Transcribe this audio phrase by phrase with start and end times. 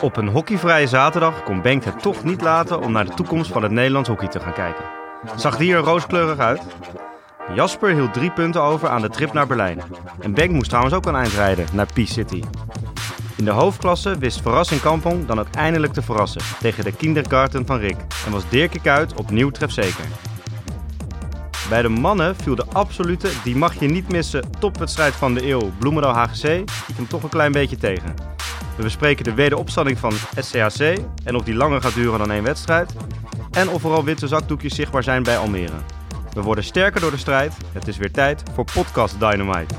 [0.00, 3.62] Op een hockeyvrije zaterdag kon Bengt het toch niet laten om naar de toekomst van
[3.62, 4.84] het Nederlands hockey te gaan kijken.
[5.36, 6.62] Zag die er rooskleurig uit?
[7.54, 9.82] Jasper hield drie punten over aan de trip naar Berlijn.
[10.20, 12.42] En Bengt moest trouwens ook een eind rijden naar Peace City.
[13.36, 17.78] In de hoofdklasse wist Verrassing Kampong dan ook eindelijk te verrassen tegen de kindergarten van
[17.78, 20.04] Rick en was Dirk Kuyt opnieuw trefzeker.
[21.68, 25.72] Bij de mannen viel de absolute, die mag je niet missen, topwedstrijd van de eeuw
[25.78, 26.44] Bloemendaal HGC
[26.88, 28.35] ik hem toch een klein beetje tegen.
[28.76, 32.92] We bespreken de wederopstanding van SCHC en of die langer gaat duren dan één wedstrijd.
[33.50, 35.76] En of er al witte zakdoekjes zichtbaar zijn bij Almere.
[36.32, 37.52] We worden sterker door de strijd.
[37.72, 39.74] Het is weer tijd voor Podcast Dynamite.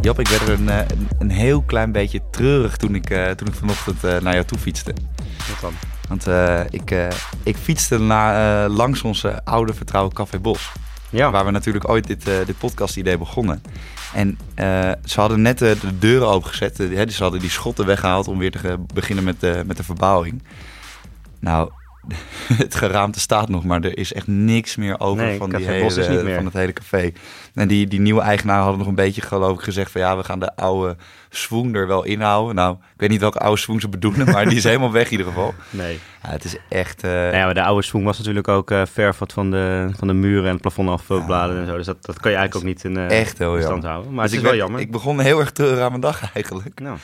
[0.00, 3.30] Jop, ik werd er een, eh, een, een heel klein beetje treurig toen ik, eh,
[3.30, 4.94] toen ik vanochtend eh, naar jou toe fietste.
[5.48, 5.72] Wat dan?
[6.08, 7.08] Want eh, ik, eh,
[7.42, 10.72] ik fietste na, eh, langs onze oude vertrouwen Café Bos.
[11.10, 13.62] Ja, Waar we natuurlijk ooit dit, dit podcast-idee begonnen.
[14.12, 14.38] En
[15.04, 16.78] ze hadden net de deuren opengezet.
[16.78, 19.82] Hè, dus ze hadden die schotten weggehaald om weer te beginnen met, de met de
[19.82, 20.42] verbouwing.
[21.40, 21.70] Nou,
[22.64, 26.22] het geraamte staat nog, maar er is echt niks meer over Nee, van, die hele,
[26.24, 26.34] meer.
[26.34, 27.12] van het hele café.
[27.54, 30.24] En die, die nieuwe eigenaar hadden nog een beetje, geloof ik, gezegd van ja, we
[30.24, 30.96] gaan de oude
[31.30, 32.54] swoon er wel inhouden.
[32.54, 35.10] Nou, ik weet niet welke oude swoon ze bedoelen, maar die is helemaal weg in
[35.10, 35.54] ieder geval.
[35.70, 35.98] nee.
[36.22, 37.04] Ja, het is echt...
[37.04, 39.88] eh, Nou ja, maar de oude swoon was natuurlijk ook eh verf wat van de,
[39.96, 41.76] van de muren en het plafond afbladeren en zo.
[41.76, 43.90] Dus dat, dat kan je eigenlijk ook niet in, eh, Echt heel in stand jammer.
[43.90, 44.14] houden.
[44.14, 44.80] Maar dus het is ik wel jammer.
[44.80, 46.80] Ik begon heel erg treurig aan mijn dag eigenlijk.
[46.80, 46.98] Nou,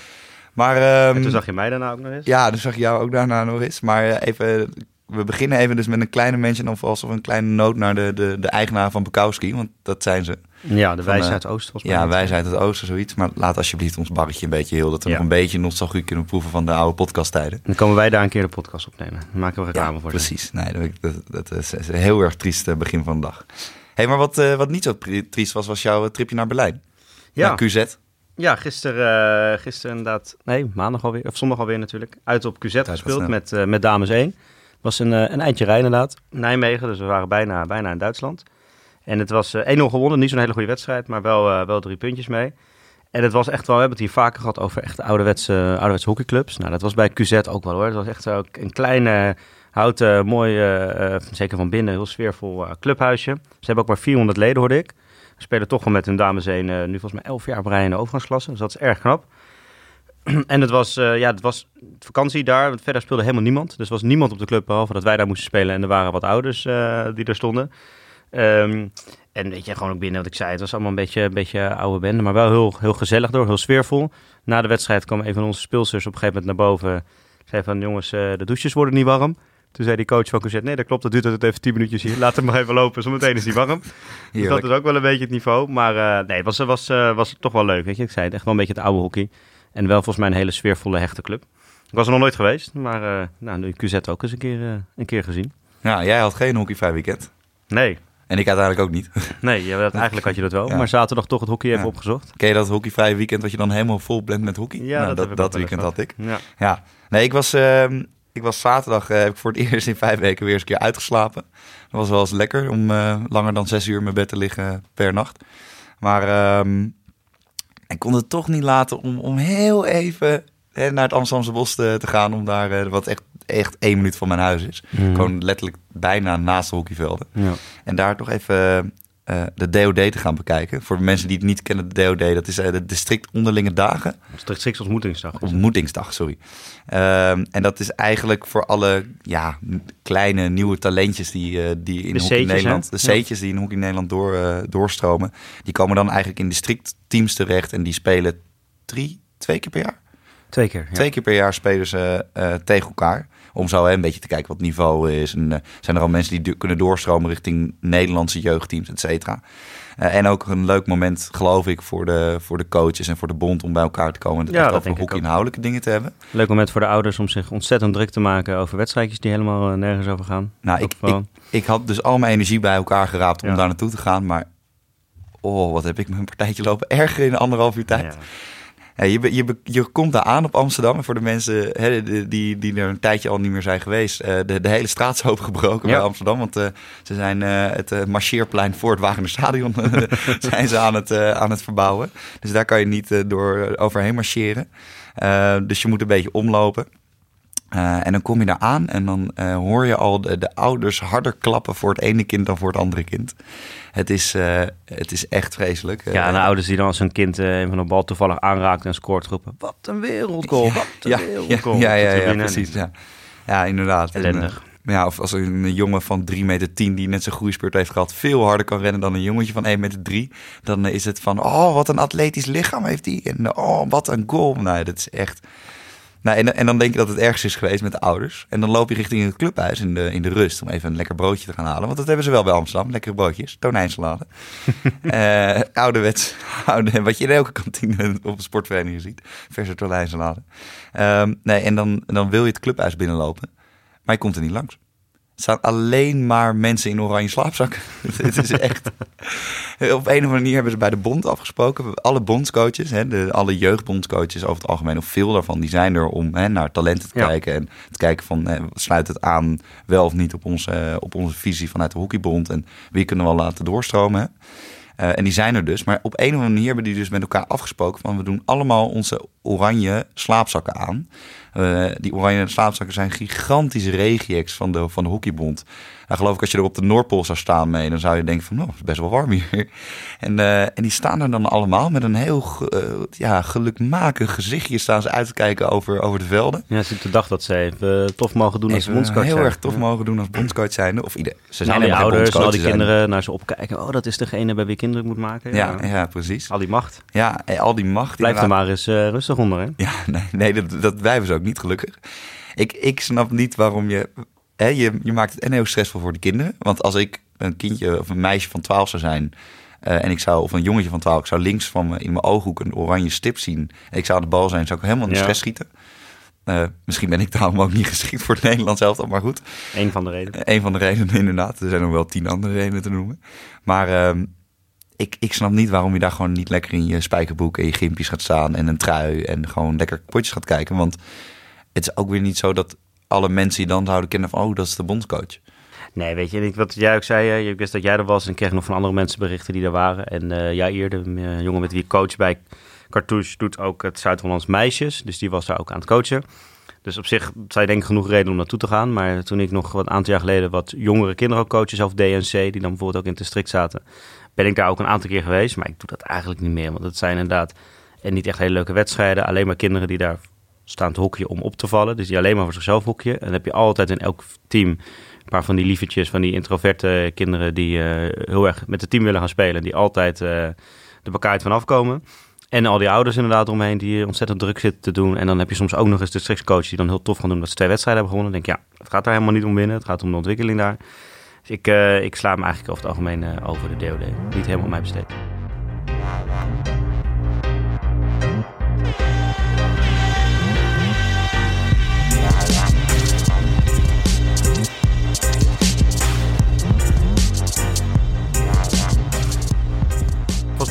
[0.55, 2.27] Maar ehm, en toen zag je mij daarna ook nog eens.
[2.27, 3.80] Ja, dus zag ik jou ook daarna nog eens.
[3.80, 4.72] Maar eh, even,
[5.06, 8.11] we beginnen even dus met een kleine mention of alsof een kleine noot naar de,
[8.14, 9.55] de, de eigenaar van Bukowski.
[9.55, 10.38] Want dat zijn ze.
[10.61, 11.80] Ja, de Van, wijze eh, uit het oosten.
[11.83, 13.14] Ja, wij zijn het oosten, zoiets.
[13.14, 14.91] Maar laat alsjeblieft ons barretje een beetje heel.
[14.91, 15.14] Dat we Ja.
[15.14, 17.61] nog een beetje nostalgie kunnen proeven van de oude podcasttijden.
[17.62, 19.20] Dan komen wij daar een keer de podcast opnemen.
[19.30, 20.52] Dan maken we reclame Ja, voor precies.
[20.52, 23.46] Nee, dat, dat, dat is een heel erg triest eh, begin van de dag.
[23.95, 26.83] hey, maar wat, wat niet zo tri- triest was, was jouw tripje naar Berlijn.
[27.33, 27.96] Ja, Naar QZ.
[28.36, 32.80] Ja gisteren, eh, gisteren inderdaad, nee, maandag alweer, of zondag alweer natuurlijk, uit op QZ
[32.84, 34.34] gespeeld met, eh, met Dames 1.
[34.80, 36.17] was een, eh, een eindje rijden inderdaad.
[36.30, 38.42] Nijmegen, dus we waren bijna, bijna in Duitsland.
[39.05, 41.96] En het was eh, 1-0 gewonnen, niet zo'n hele goede wedstrijd, maar wel, wel drie
[41.96, 42.52] puntjes mee.
[43.11, 46.08] En het was echt wel, we hebben het hier vaker gehad over echt ouderwetse, ouderwetse
[46.08, 46.56] hockeyclubs.
[46.56, 47.84] Nou, dat was bij QZ ook wel hoor.
[47.84, 49.36] Het was echt zo een kleine,
[49.70, 50.56] houten, mooi,
[51.30, 53.36] zeker van binnen, heel sfeervol eh, clubhuisje.
[53.40, 54.92] Ze hebben ook maar 400 leden, hoorde ik.
[55.36, 57.96] Spelen toch wel met hun dames heen, nu volgens mij 11 jaar rij in de
[57.96, 58.50] overgangsklasse.
[58.50, 59.27] Dus dat is erg knap.
[60.46, 61.68] en het was, eh, ja, het was
[61.98, 62.68] vakantie daar.
[62.68, 63.77] want Verder speelde helemaal niemand.
[63.77, 65.74] Dus was niemand op de club, behalve dat wij daar moesten spelen.
[65.74, 67.70] En er waren wat ouders eh, die er stonden.
[68.30, 68.86] Ehm,
[69.33, 70.50] en weet je, gewoon ook binnen wat ik zei.
[70.50, 72.23] Het was allemaal een beetje, een beetje oude bende.
[72.23, 74.11] Maar wel heel, heel gezellig door, heel sfeervol.
[74.44, 77.05] Na de wedstrijd kwam een van onze speelsters op een gegeven moment naar boven.
[77.44, 79.36] Zei van, jongens, eh, de douches worden niet warm.
[79.74, 82.02] Toen zei die coach van QZ, nee dat klopt, dat duurt het even 10 minuutjes
[82.02, 82.18] hier.
[82.18, 83.80] Laat hem maar even lopen, zometeen is hij warm.
[84.33, 85.70] Dus dat is ook wel een beetje het niveau.
[85.70, 87.85] Maar eh, nee, het was, was, eh, was toch wel leuk.
[87.85, 88.02] Weet je?
[88.02, 89.29] Ik zei het, echt wel een beetje het oude hockey.
[89.73, 91.42] En wel volgens mij een hele sfeervolle, hechte club.
[91.86, 94.61] Ik was er nog nooit geweest, maar eh nou, nu QZ ook eens een keer,
[94.96, 95.52] een keer gezien.
[95.80, 97.33] Ja, jij had geen hockey weekend.
[97.68, 99.11] Nee, En ik uiteindelijk ook niet.
[99.41, 100.68] nee ja, dat, eigenlijk had je dat wel.
[100.68, 100.77] Ja.
[100.77, 101.89] Maar zaterdag toch het hockey even Ja.
[101.89, 102.33] opgezocht.
[102.36, 104.80] Ken je dat hockeyvrije weekend wat je dan helemaal vol blendt met hockey?
[104.80, 106.14] Ja, Nou, dat, dat, weekend had ik.
[106.58, 108.02] Ja, nee, ik was, ehm,
[108.34, 110.68] ik was zaterdag, eh, heb ik voor het eerst in vijf weken weer eens een
[110.68, 111.45] keer uitgeslapen.
[111.90, 114.36] Dat was wel eens lekker om eh, langer dan zes uur in mijn bed te
[114.36, 115.45] liggen per nacht.
[115.98, 116.83] Maar ehm,
[117.86, 121.74] ik kon het toch niet laten om, om heel even hè, naar het Amsterdamse bos
[121.74, 122.34] te, te gaan.
[122.34, 124.83] Om daar, eh, wat echt, echt één minuut van mijn huis is.
[124.90, 125.14] Mhm.
[125.14, 127.27] Gewoon letterlijk bijna naast de hockeyvelden.
[127.33, 127.52] Ja.
[127.84, 128.93] En daar toch even
[129.25, 130.82] eh, de DOD te gaan bekijken.
[130.82, 133.73] Voor de mensen die het niet kennen, de DOD, dat is eh, de district onderlinge
[133.73, 134.14] dagen.
[134.37, 135.40] Strikt ontmoetingsdag.
[135.40, 136.38] Ontmoetingsdag, sorry.
[136.87, 139.58] Ehm, en dat is eigenlijk voor alle ja,
[140.02, 142.96] kleine nieuwe talentjes die, eh, die in De Hockey C'tjes, Nederland, hè?
[142.96, 145.32] de C'tjes die in Hockey Nederland door, doorstromen,
[145.62, 148.41] die komen dan eigenlijk in districtteams terecht en die spelen
[148.85, 150.00] drie, twee keer per jaar.
[150.49, 150.87] Twee keer.
[150.88, 150.94] Ja.
[150.94, 152.26] Twee keer per jaar spelen ze
[152.65, 153.29] tegen elkaar.
[153.56, 155.35] Om zo hè, een beetje te kijken wat het niveau is.
[155.35, 159.41] En eh, zijn er al mensen die du- kunnen doorstromen richting Nederlandse jeugdteams, et cetera.
[159.97, 163.29] Eh, en ook een leuk moment, geloof ik, voor de, voor de coaches en voor
[163.29, 164.41] de bond om bij elkaar te komen.
[164.41, 165.23] En het Ja, echt dat over denk ik hockey ook.
[165.25, 166.12] inhoudelijke dingen te hebben.
[166.31, 169.71] Leuk moment voor de ouders om zich ontzettend druk te maken over wedstrijdjes die helemaal
[169.71, 170.53] eh, nergens over gaan.
[170.61, 171.15] Nou, ik, ik,
[171.50, 173.55] ik had dus al mijn energie bij elkaar geraapt om Ja.
[173.55, 174.27] daar naartoe te gaan.
[174.27, 174.45] Maar
[175.41, 178.03] oh, wat heb ik mijn partijtje lopen erger in anderhalf uur tijd.
[178.15, 178.19] Ja.
[178.96, 180.96] Ja, je, je, je komt daar aan op Amsterdam.
[180.96, 184.20] En voor de mensen hè, die, die, er een tijdje al niet meer zijn geweest.
[184.20, 185.94] eh, de, de hele straat is opengebroken Ja.
[185.94, 186.38] bij Amsterdam.
[186.38, 186.67] Want eh,
[187.02, 190.02] ze zijn eh, het marcheerplein voor het Wagener Stadion eh,
[190.50, 192.11] zijn ze aan het, aan het verbouwen.
[192.41, 194.69] Dus daar kan je niet door overheen marcheren.
[195.67, 196.87] Dus je moet een beetje omlopen.
[198.02, 201.32] En dan kom je daar aan en dan hoor je al de, de, ouders harder
[201.32, 203.35] klappen voor het ene kind dan voor het andere kind.
[203.94, 206.02] Het is, uh, het is echt vreselijk.
[206.12, 208.94] Ja, de ouders die dan als hun kind een van de bal toevallig aanraakt en
[208.94, 209.55] scoort roepen...
[209.58, 211.76] Wat een wereldgoal, wat een ja, wereldgoal.
[211.76, 212.73] Ja, ja, precies.
[212.73, 212.91] Ja.
[213.46, 214.14] ja, inderdaad.
[214.14, 214.62] Ellendig.
[214.85, 217.91] En, ja, of als een jongen van 3 meter 10 die net zijn groeispurt heeft
[217.91, 218.14] gehad...
[218.14, 220.31] veel harder kan rennen dan een jongetje van 1 meter 3...
[220.62, 223.23] dan is het van, oh, wat een atletisch lichaam heeft die.
[223.23, 224.55] En oh, wat een goal.
[224.55, 225.47] Nou, dat is echt...
[226.25, 228.47] Nou, en, en, dan denk je dat het ergens is geweest met de ouders.
[228.49, 230.97] En dan loop je richting het clubhuis in de, in de rust om even een
[230.97, 231.85] lekker broodje te gaan halen.
[231.85, 232.91] Want dat hebben ze wel bij Amsterdam.
[232.91, 234.26] Lekkere broodjes, tonijnsalade.
[235.03, 236.35] uh, ouderwets,
[236.67, 239.21] oude, wat je in elke kantine op een sportvereniging ziet.
[239.50, 240.43] Verse tonijnsalade.
[241.00, 243.50] Um, nee, en dan, dan wil je het clubhuis binnenlopen.
[244.03, 244.79] Maar je komt er niet langs.
[245.37, 247.81] Staan alleen maar mensen in oranje slaapzakken.
[248.23, 248.91] het is echt...
[249.79, 251.95] Op een of andere manier hebben ze bij de bond afgesproken.
[251.95, 256.07] Alle bondscoaches, hè, de, alle jeugdbondscoaches over het algemeen, of veel daarvan, die zijn er
[256.07, 257.27] om hè, naar talenten te Ja.
[257.27, 257.55] kijken.
[257.55, 261.37] En te kijken van, hè, sluit het aan wel of niet op onze, op onze
[261.39, 262.51] visie vanuit de hockeybond.
[262.51, 264.21] En wie kunnen we wel laten doorstromen.
[264.21, 264.27] Hè?
[264.97, 265.85] Eh, en die zijn er dus.
[265.85, 268.43] Maar op een of andere manier hebben die dus met elkaar afgesproken van we doen
[268.45, 271.09] allemaal onze oranje slaapzakken aan.
[271.55, 275.65] Eh, die oranje slaapzakken zijn gigantische regieks van de, van de hockeybond.
[276.09, 278.25] Nou, geloof ik, als je er op de Noordpool zou staan mee, dan zou je
[278.25, 279.69] denken van, nou, het is best wel warm hier.
[280.21, 282.79] En, eh, en die staan er dan allemaal met een heel eh,
[283.11, 286.65] ja, gelukmakig gezichtje staan ze uit te kijken over, over de velden.
[286.67, 289.45] Ja, ze de dag dat ze even tof mogen doen als bondscoach heel zijn.
[289.45, 289.79] erg tof Ja.
[289.79, 291.03] mogen doen als bondscoach zijnde.
[291.05, 293.83] Of ieder, ze En zijn die geen ouders al die zijn- kinderen naar ze opkijken.
[293.83, 295.55] Oh, dat is degene bij wie kinderen moet maken.
[295.55, 296.50] Ja, ja, precies.
[296.50, 297.03] Al die macht.
[297.11, 298.17] Ja, al die macht.
[298.17, 299.67] Blijf er maar eens eh, rustig onder, hè?
[299.77, 301.99] Ja, nee, nee dat, dat blijven ze ook niet gelukkig.
[302.55, 304.09] Ik, ik snap niet waarom je,
[304.56, 304.93] hè, je...
[305.03, 306.55] Je maakt het en heel stressvol voor de kinderen.
[306.59, 309.33] Want als ik een kindje of een meisje van 12 zou zijn...
[309.81, 312.12] eh, en ik zou, of een jongetje van 12, ik zou links van me in
[312.12, 313.71] mijn ooghoek een oranje stip zien.
[313.91, 315.23] En ik zou aan de bal zijn, zou ik helemaal in de Ja.
[315.23, 315.67] stress schieten.
[316.45, 319.41] Eh, misschien ben ik daarom ook niet geschikt voor het Nederlands elftal, maar goed.
[319.75, 320.41] Eén van de redenen.
[320.53, 321.61] Een van de redenen inderdaad.
[321.61, 323.21] Er zijn nog wel tien andere redenen te noemen.
[323.62, 324.25] Maar ehm,
[324.97, 327.73] ik, ik snap niet waarom je daar gewoon niet lekker in je spijkerboek en je
[327.73, 330.77] gimpjes gaat staan en een trui en gewoon lekker potjes gaat kijken.
[330.77, 330.97] Want
[331.73, 332.77] het is ook weer niet zo dat
[333.14, 335.38] alle mensen die dan zouden kennen van, oh, dat is de bondscoach.
[335.93, 338.34] Nee, weet je, wat jij ook zei, eh, ik wist dat jij er was en
[338.34, 340.06] kreeg nog van andere mensen berichten die er waren.
[340.06, 342.38] En eh jij eerder, een jongen met wie coach bij
[342.90, 345.02] Cartouche, doet ook het Zuid-Hollands Meisjes.
[345.02, 346.22] Dus die was daar ook aan het coachen.
[346.82, 348.93] Dus op zich je denk ik genoeg reden om naartoe te gaan.
[348.93, 352.31] Maar toen ik nog wat aantal jaar geleden wat jongere kinderen ook coaches, zelf DNC,
[352.31, 353.82] die dan bijvoorbeeld ook in het district zaten,
[354.34, 355.56] ben ik daar ook een aantal keer geweest.
[355.56, 357.55] Maar ik doe dat eigenlijk niet meer, want het zijn inderdaad
[358.02, 359.26] en niet echt hele leuke wedstrijden.
[359.26, 360.19] Alleen maar kinderen die daar
[360.64, 361.96] staan te hockeyen om op te vallen.
[361.96, 363.19] Dus die alleen maar voor zichzelf hockeyen.
[363.19, 366.32] En dan heb je altijd in elk team een paar van die liefetjes, van die
[366.32, 369.62] introverte kinderen die eh, heel erg met het team willen gaan spelen.
[369.62, 370.49] Die altijd eh
[371.05, 372.05] de bekaaid van afkomen.
[372.49, 375.16] En al die ouders inderdaad omheen die ontzettend druk zitten te doen.
[375.16, 377.28] En dan heb je soms ook nog eens de districtscoach die dan heel tof gaan
[377.28, 378.43] doen dat ze twee wedstrijden hebben gewonnen.
[378.43, 379.76] Dan denk ja, het gaat daar helemaal niet om winnen.
[379.76, 380.76] Het gaat om de ontwikkeling daar.
[381.40, 384.34] Dus ik, eh, ik sla me eigenlijk over het algemeen over de DOD.
[384.34, 385.34] Niet helemaal mij besteed.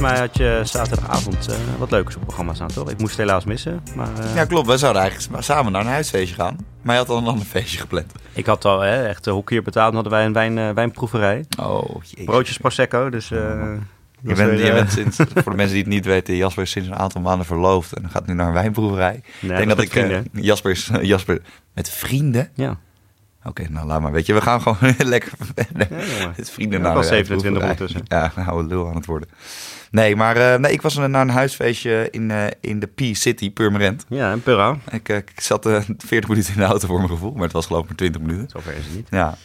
[0.04, 2.90] Mij had je zaterdagavond eh, wat leukers op het programma staan, toch?
[2.92, 4.68] Ik moest het helaas missen, maar eh, Ja, klopt.
[4.68, 6.58] Wij zouden eigenlijk samen naar een huisfeestje gaan.
[6.82, 8.12] Maar je had al een ander feestje gepland.
[8.34, 9.94] ik had al hè, echt uh, hockeyer betaald.
[9.94, 11.46] Hadden wij een wijn, eh, wijnproeverij.
[11.60, 11.96] Oh.
[12.26, 13.32] Broodjes Prosecco, dus...
[13.32, 13.40] eh,
[14.22, 16.72] Je bent, je eh, bent sinds, voor de mensen die het niet weten, Jasper is
[16.72, 19.22] sinds een aantal maanden verloofd en gaat nu naar een wijnproeverij.
[19.40, 20.20] nee, ik denk dat ik, eh.
[20.32, 21.42] Jasper, is, Jasper
[21.74, 22.50] met vrienden.
[22.54, 22.78] Ja,
[23.46, 24.12] Oké, nou laat maar.
[24.12, 25.88] Weet je, we gaan gewoon lekker verder.
[25.98, 26.34] ja jongen.
[26.36, 27.70] Het vrienden Ja, naar was de 27 proeverij.
[27.70, 28.02] ondertussen.
[28.08, 29.30] Ja, nou, lul aan het worden.
[29.94, 34.06] Nee, maar eh, nee, ik was naar een huisfeestje in, eh, in de P-City, Purmerend.
[34.10, 34.78] Ja, en Purra.
[34.92, 37.52] Ik, eh, ik zat eh 40 minuten in de auto voor mijn gevoel, maar het
[37.52, 38.50] was geloof ik maar 20 minuten.
[38.50, 39.08] Zover is het niet.
[39.12, 39.38] Ja,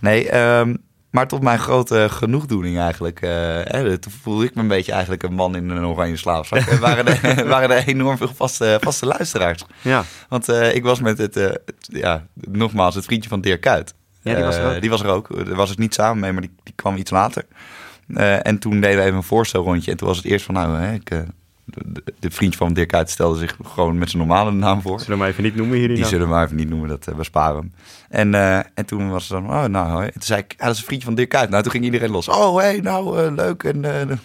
[0.00, 0.74] nee, ehm,
[1.10, 3.20] maar tot mijn grote genoegdoening eigenlijk.
[3.20, 6.58] hè, toen voelde ik me een beetje eigenlijk een man in een oranje slaapzak.
[6.58, 9.64] En waren er, waren er enorm veel vaste, vaste luisteraars.
[9.82, 13.94] Ja, Want ik was met het, het- ja, nogmaals, het vriendje van Dirk Kuyt.
[14.22, 14.80] Ja, die was er ook.
[14.80, 15.44] die was er ook.
[15.46, 17.44] Daar was ik niet samen mee, maar die, die kwam iets later.
[18.08, 19.90] Eh, en toen deden we even een voorstelrondje.
[19.90, 21.20] En toen was het eerst van, nou, hè, ik, eh,
[21.64, 25.00] de, vriendje van Dirk Kuyt stelde zich gewoon met zijn normale naam voor.
[25.00, 25.88] zullen we hem even niet noemen hier.
[25.88, 27.72] Die zullen we maar even niet noemen, dat eh, besparen hem.
[28.08, 30.06] En, eh, en toen was het dan, oh, nou, hoi.
[30.06, 31.50] En toen zei ik, dat is een vriendje van Dirk Kuyt.
[31.50, 32.28] Nou, toen ging iedereen los.
[32.28, 33.62] Oh, hey, nou, eh, leuk.
[33.62, 33.80] En,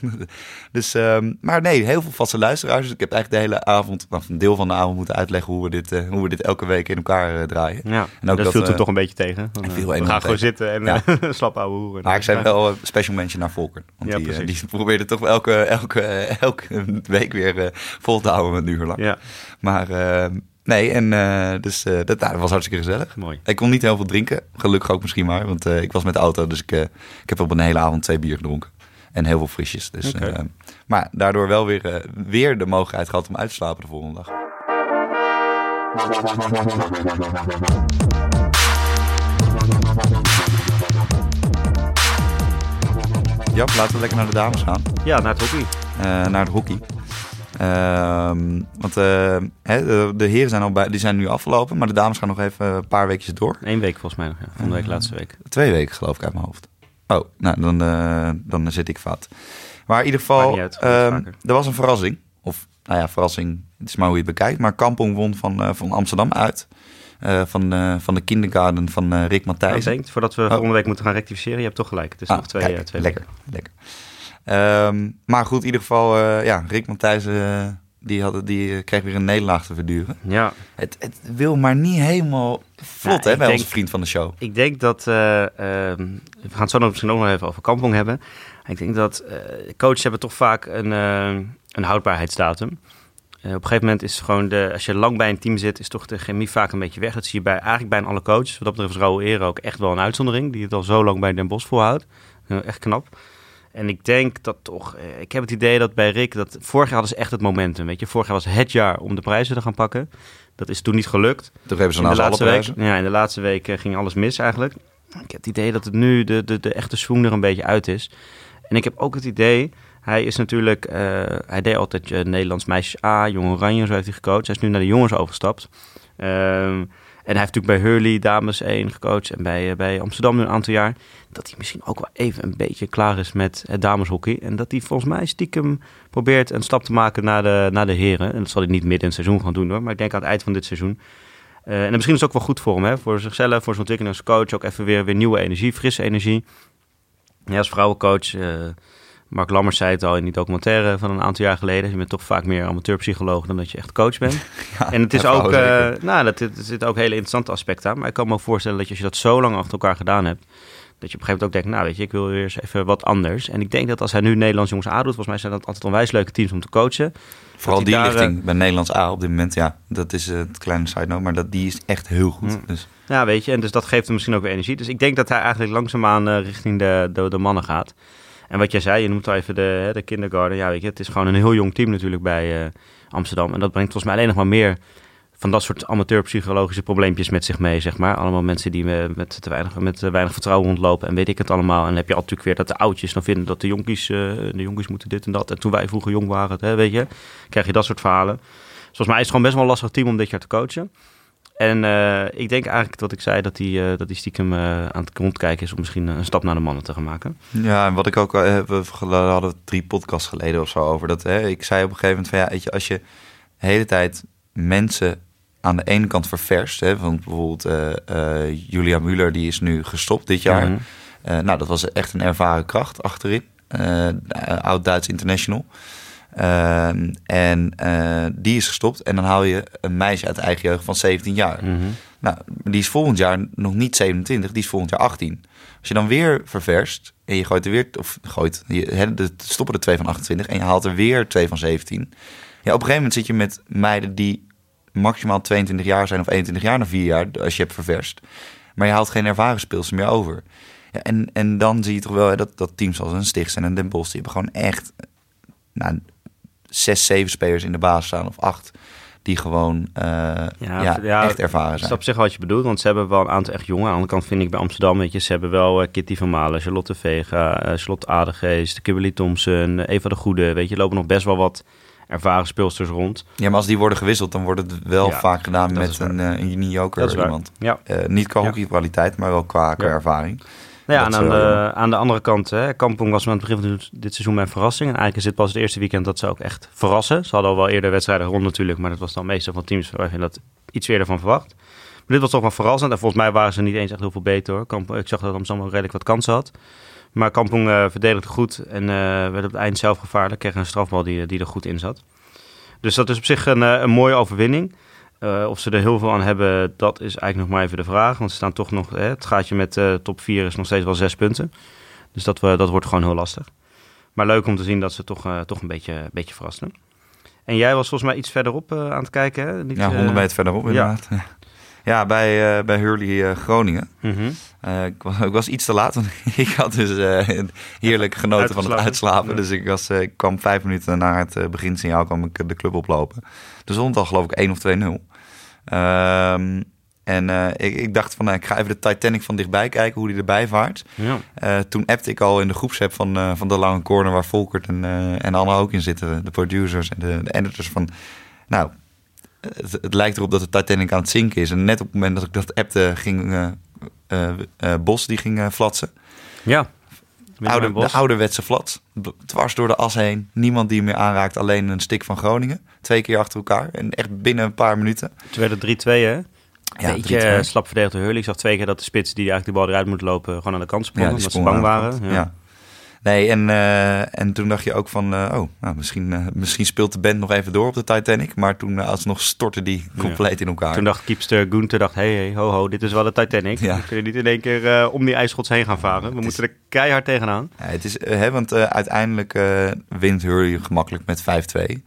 [0.72, 2.82] dus, ehm, maar nee, heel veel vaste luisteraars.
[2.82, 5.54] Dus ik heb eigenlijk de hele avond, of een deel van de avond moeten uitleggen
[5.54, 7.82] hoe we dit, hoe we dit elke week in elkaar draaien.
[7.84, 9.52] Ja, En ook dat, dat, viel toen toch een beetje tegen.
[9.70, 10.40] Viel we gaan gewoon tegen.
[10.40, 11.04] zitten en Ja.
[11.34, 12.04] slap ouwe hoeren.
[12.04, 13.84] Maar ik zei wel eh, special mention naar Volker.
[13.98, 16.02] Want Ja, die, die probeerde toch elke, elke,
[16.40, 19.00] elke week weer eh, vol te houden met een uur lang.
[19.00, 19.18] Ja,
[19.60, 20.30] Maar eh,
[20.64, 23.16] Nee, en eh, dus dat, nou, dat was hartstikke gezellig.
[23.16, 23.40] Mooi.
[23.44, 24.42] Ik kon niet heel veel drinken.
[24.56, 25.46] Gelukkig ook misschien maar.
[25.46, 26.48] Want ik was met de auto.
[26.48, 26.90] Dus ik, ik
[27.26, 28.70] heb op een hele avond twee bier gedronken.
[29.12, 29.92] En heel veel frisjes.
[29.92, 30.14] Dus,
[30.88, 34.30] maar daardoor wel weer, weer de mogelijkheid gehad om uit te slapen de volgende dag.
[43.54, 44.82] Ja, laten we lekker naar de dames gaan.
[45.04, 45.66] Ja, naar het hockey.
[45.98, 46.80] eh, naar het hockey.
[47.58, 51.88] Ehm, want eh, hè, de, de heren zijn, al bij, die zijn nu afgelopen, maar
[51.88, 53.58] de dames gaan nog even een paar weekjes door.
[53.62, 54.38] Eén week volgens mij nog.
[54.40, 54.46] Ja.
[54.46, 54.90] Volgende week, Ah.
[54.90, 55.38] laatste week.
[55.50, 56.68] Twee weken geloof ik uit mijn hoofd.
[57.08, 59.28] Oh, nou dan, eh, dan zit ik fout.
[59.88, 61.14] Maar in ieder geval, uit, ehm,
[61.46, 62.18] er was een verrassing.
[62.42, 64.60] Of, nou ja, verrassing, het is maar hoe je het bekijkt.
[64.60, 66.68] Maar Kampong won van, eh, van Amsterdam uit.
[67.20, 69.84] Eh, van, eh, van de kindergarten van eh, Rick Nou, Matthijs.
[69.84, 72.12] denkt, voordat we volgende week moeten gaan rectificeren, je hebt toch gelijk.
[72.12, 73.52] Het is nog twee, twee Ah, lekker, weken.
[73.52, 73.74] lekker.
[74.44, 77.26] Ehm, maar goed, in ieder geval, ja, Rick Matthijs,
[78.00, 80.18] die, had, die kreeg weer een nederlaag te verduren.
[80.22, 84.00] Ja, Het, het wil maar niet helemaal vlot, Nou, hè, bij denk- onze vriend van
[84.02, 84.34] de show.
[84.38, 85.08] ik denk dat...
[85.08, 86.08] eh, ehm,
[86.42, 88.22] we gaan het zo nog misschien ook nog even over Kampong hebben.
[88.68, 89.24] Ik denk dat
[89.78, 92.70] coaches hebben toch vaak een, een houdbaarheidsdatum.
[92.70, 92.99] Eh,
[93.44, 94.70] op een gegeven moment is gewoon de...
[94.74, 97.14] Als je lang bij een team zit, is toch de chemie vaak een beetje weg.
[97.14, 98.58] Dat zie je bij, eigenlijk bijna alle coaches.
[98.58, 100.54] Wat dat betreft is Raoul Ere ook echt wel een uitzondering.
[100.54, 102.06] Die het al zo lang bij Den Bosch volhoudt.
[102.48, 103.18] Eh, echt knap.
[103.72, 106.90] En ik denk dat toch, eh, ik heb het idee dat bij Rick, dat vorig
[106.90, 107.86] jaar hadden ze echt het momentum.
[107.86, 110.10] Weet je, vorig jaar was het jaar om de prijzen te gaan pakken.
[110.56, 111.52] Dat is toen niet gelukt.
[111.66, 114.38] Toen hebben ze naast alle week, ja, in de laatste week eh, ging alles mis
[114.38, 114.74] eigenlijk.
[115.10, 117.64] Ik heb het idee dat het nu de, de, de echte swoon er een beetje
[117.64, 118.12] uit is.
[118.68, 121.00] En ik heb ook het idee, hij is natuurlijk, eh,
[121.46, 124.48] hij deed altijd eh, Nederlands meisjes A, Jong Oranje, zo heeft hij gecoacht.
[124.48, 125.70] Hij is nu naar de jongens overgestapt.
[126.18, 126.84] Ehm,
[127.24, 130.42] en hij heeft natuurlijk bij Hurley dames 1 gecoacht en bij, eh, bij Amsterdam nu
[130.42, 130.96] een aantal jaar.
[131.30, 134.40] Dat hij misschien ook wel even een beetje klaar is met het dameshockey.
[134.42, 135.80] En dat hij volgens mij stiekem
[136.10, 138.34] probeert een stap te maken naar de, naar de heren.
[138.34, 139.84] En dat zal hij niet midden in het seizoen gaan doen hoor.
[139.84, 141.00] Maar ik denk aan het eind van dit seizoen.
[141.64, 142.98] Eh, en misschien is het ook wel goed voor hem, hè?
[142.98, 144.54] voor zichzelf, voor zijn ontwikkeling als coach.
[144.54, 146.44] Ook even weer, weer nieuwe energie, frisse energie.
[147.46, 148.68] Ja, als vrouwencoach, eh,
[149.30, 151.90] Mark Lammers zei het al in die documentaire van een aantal jaar geleden.
[151.90, 154.38] Je bent toch vaak meer amateurpsycholoog dan dat je echt coach bent.
[154.80, 158.00] Ja, en het is ook, eh, nou, dat, er zitten ook hele interessante aspecten aan.
[158.00, 159.96] Maar ik kan me ook voorstellen dat je, als je dat zo lang achter elkaar
[159.96, 160.46] gedaan hebt,
[161.00, 162.62] dat je op een gegeven moment ook denkt, nou weet je, ik wil weer eens
[162.62, 163.50] even wat anders.
[163.50, 165.66] En ik denk dat als hij nu Nederlands jongens A doet, volgens mij zijn dat
[165.66, 167.14] altijd onwijs leuke teams om te coachen.
[167.56, 170.58] Vooral die daar, lichting bij Nederlands A op dit moment, ja, dat is eh, het
[170.58, 172.50] kleine side note, maar dat, die is echt heel goed.
[172.50, 172.64] Mm.
[172.66, 174.76] Dus Ja, weet je, en dus dat geeft hem misschien ook weer energie.
[174.76, 177.94] Dus ik denk dat hij eigenlijk langzaamaan eh richting de, de, de mannen gaat.
[178.50, 180.58] En wat jij zei, je noemt al even de, de kindergarten.
[180.58, 182.72] Ja, weet je, het is gewoon een heel jong team natuurlijk bij eh,
[183.10, 183.54] Amsterdam.
[183.54, 184.78] En dat brengt volgens mij alleen nog maar meer
[185.40, 188.16] van dat soort amateurpsychologische probleempjes met zich mee, zeg maar.
[188.16, 188.84] Allemaal mensen die
[189.16, 191.80] met te weinig, met weinig vertrouwen rondlopen en weet ik het allemaal.
[191.80, 194.18] En dan heb je natuurlijk weer dat de oudjes dan vinden dat de jonkies, eh,
[194.36, 195.52] de jonkies moeten dit en dat.
[195.52, 197.08] En toen wij vroeger jong waren, hè, weet je,
[197.50, 198.40] krijg je dat soort verhalen.
[198.86, 200.92] Volgens mij is het gewoon best wel een lastig team om dit jaar te coachen.
[201.60, 204.86] En eh, ik denk eigenlijk dat ik zei dat hij, eh, dat hij stiekem eh,
[204.86, 207.38] aan het rondkijken is om misschien een stap naar de mannen te gaan maken.
[207.50, 211.48] ja, en wat ik ook, we hadden drie podcasts geleden of zo over dat, hè,
[211.48, 213.02] ik zei op een gegeven moment van ja, weet je, als je
[213.60, 214.24] de hele tijd
[214.54, 215.22] mensen
[215.62, 217.68] aan de ene kant ververst, hè, van bijvoorbeeld
[218.68, 220.70] Julia Müller, die is nu gestopt dit jaar.
[221.24, 223.44] Nou, dat was echt een ervaren kracht achterin.
[224.62, 225.66] Oud-Duits international.
[226.40, 229.02] Ehm, en eh, die is gestopt.
[229.02, 231.64] En dan haal je een meisje uit eigen jeugd van 17 jaar.
[231.64, 231.88] Mhm.
[232.20, 235.44] Nou, die is volgend jaar nog niet 27, die is volgend jaar 18.
[235.80, 239.76] Als je dan weer ververst en je gooit er weer, of gooit, je, de, stoppen
[239.76, 242.00] er twee van 28 en je haalt er weer twee van 17.
[242.00, 244.48] Ja, op een gegeven moment zit je met meiden die
[244.92, 248.22] maximaal 22 jaar zijn of 21 jaar na vier jaar, als je hebt ververst.
[248.76, 250.44] Maar je haalt geen ervaren speelster meer over.
[250.92, 253.64] Ja, en, en dan zie je toch wel dat, dat teams als een Stichts en
[253.64, 254.94] een Den Bosch, die hebben gewoon echt
[255.74, 256.00] nou,
[256.70, 258.72] zes, zeven spelers in de baas staan of acht.
[259.22, 260.04] Die gewoon eh,
[260.58, 261.92] ja, ja, echt ervaren zijn.
[261.92, 263.84] is op zich wat je bedoelt, want ze hebben wel een aantal echt jongen.
[263.84, 266.16] Aan de andere kant vind ik bij Amsterdam, weet je, ze hebben wel eh, Kitty
[266.16, 270.54] van Malen, Charlotte Vega, eh, Charlotte Adegeest, Kimberly Thompson, Eva de Goede.
[270.54, 271.64] Weet je, lopen nog best wel wat
[272.08, 273.26] ervaren speelsters rond.
[273.36, 276.20] Ja, maar als die worden gewisseld, dan wordt het wel Ja, vaak gedaan met een,
[276.20, 277.08] een waar.
[277.08, 277.52] iemand.
[277.58, 277.80] Ja.
[278.08, 280.42] Niet qua hockeykwaliteit, maar wel qua, ervaring.
[280.90, 283.42] Nou ja, en Dat aan de, aan de andere kant, hè, Kampong was aan het
[283.42, 284.90] begin van dit- seizoen mijn verrassing.
[284.90, 287.26] En eigenlijk is dit pas het eerste weekend dat ze ook echt verrassen.
[287.26, 289.92] Ze hadden al wel eerder wedstrijden rond natuurlijk, maar dat was dan meestal van teams
[289.92, 290.40] waar je dat
[290.72, 291.56] iets eerder van verwacht.
[291.56, 292.92] Maar dit was toch wel verrassend.
[292.92, 294.66] En volgens mij waren ze niet eens echt heel veel beter hoor.
[294.66, 296.52] Kampong, ik zag dat Amsterdam wel redelijk wat kansen had.
[297.12, 298.96] Maar Kampong eh verdedigde goed en eh,
[299.32, 300.40] werd op het eind zelf gevaarlijk.
[300.40, 302.04] Kreeg een strafbal die, die er goed in zat.
[302.82, 304.76] Dus dat is op zich een, eh, een mooie overwinning.
[305.20, 307.84] Eh, of ze er heel veel aan hebben, dat is eigenlijk nog maar even de
[307.84, 308.18] vraag.
[308.18, 310.86] Want ze staan toch nog, hè, het gaatje met eh, top 4 is nog steeds
[310.86, 311.52] wel zes punten.
[312.12, 313.48] Dus dat, we, dat wordt gewoon heel lastig.
[314.14, 316.72] Maar leuk om te zien dat ze toch, eh, toch een beetje, beetje verrassen.
[317.46, 319.64] En jij was volgens mij iets verderop uh, aan het kijken, hè?
[319.64, 321.08] Niet, ja, 100 meter verderop inderdaad.
[321.10, 321.26] Ja,
[321.84, 323.90] ja bij, uh, bij Hurley Groningen.
[324.00, 324.86] Mm -hmm.
[324.86, 326.90] ik, was, ik, was, iets te laat, want ik had dus
[327.80, 329.36] heerlijk genoten van het uitslapen.
[329.36, 333.24] Dus ik, was, ik kwam vijf minuten na het beginsignaal kwam ik de club oplopen.
[333.66, 335.10] Er stond al geloof ik 1 of 2-0.
[335.66, 336.62] Ehm,
[337.04, 340.00] en uh, ik, ik, dacht van, nou, ik ga even de Titanic van dichtbij kijken,
[340.00, 340.86] hoe die erbij vaart.
[340.96, 341.18] Ja.
[341.44, 344.68] Uh, toen appte ik al in de groepsapp van, van de lange corner waar Volkert
[344.68, 344.86] en,
[345.22, 346.26] en Anne ook in zitten.
[346.26, 347.90] De producers en de, de editors van,
[348.48, 348.70] nou,
[349.40, 351.52] het, het, lijkt erop dat de Titanic aan het zinken is.
[351.52, 353.56] En net op het moment dat ik dat appte, ging
[354.80, 355.90] Bos, die ging flatsen.
[356.44, 356.70] Ja.
[357.44, 358.82] Oude, de ouderwetse flats.
[359.26, 360.30] Dwars door de as heen.
[360.34, 361.38] Niemand die hem meer aanraakt.
[361.38, 362.62] Alleen een stik van Groningen.
[362.82, 363.70] Twee keer achter elkaar.
[363.72, 365.12] En echt binnen een paar minuten.
[365.30, 366.20] Toen werd het 3-2 hè?
[366.78, 368.20] Ja, beetje slap verdedigd door Hurley.
[368.20, 370.36] Ik zag twee keer dat de spits die eigenlijk de bal eruit moet lopen...
[370.36, 371.10] gewoon aan de kant sprongen.
[371.10, 372.00] Ja, omdat ze bang waren.
[372.04, 372.12] Ja.
[372.12, 372.34] ja.
[373.04, 375.14] Nee, en, uh, en toen dacht je ook van...
[375.14, 378.36] Uh, oh, nou, misschien, misschien speelt de band nog even door op de Titanic.
[378.36, 380.74] Maar toen alsnog stortte die compleet in elkaar.
[380.74, 381.96] Toen dacht Kiepster Gunther, dacht...
[381.96, 383.60] Hey, hey, ho, ho, dit is wel de Titanic.
[383.60, 383.76] Ja.
[383.76, 386.16] We kunnen niet in één keer om die ijsschots heen gaan varen.
[386.16, 387.52] We moeten er keihard tegenaan.
[387.58, 389.40] Ja, het is, hè, want uiteindelijk
[389.88, 391.82] wint Hurley gemakkelijk met 5-2.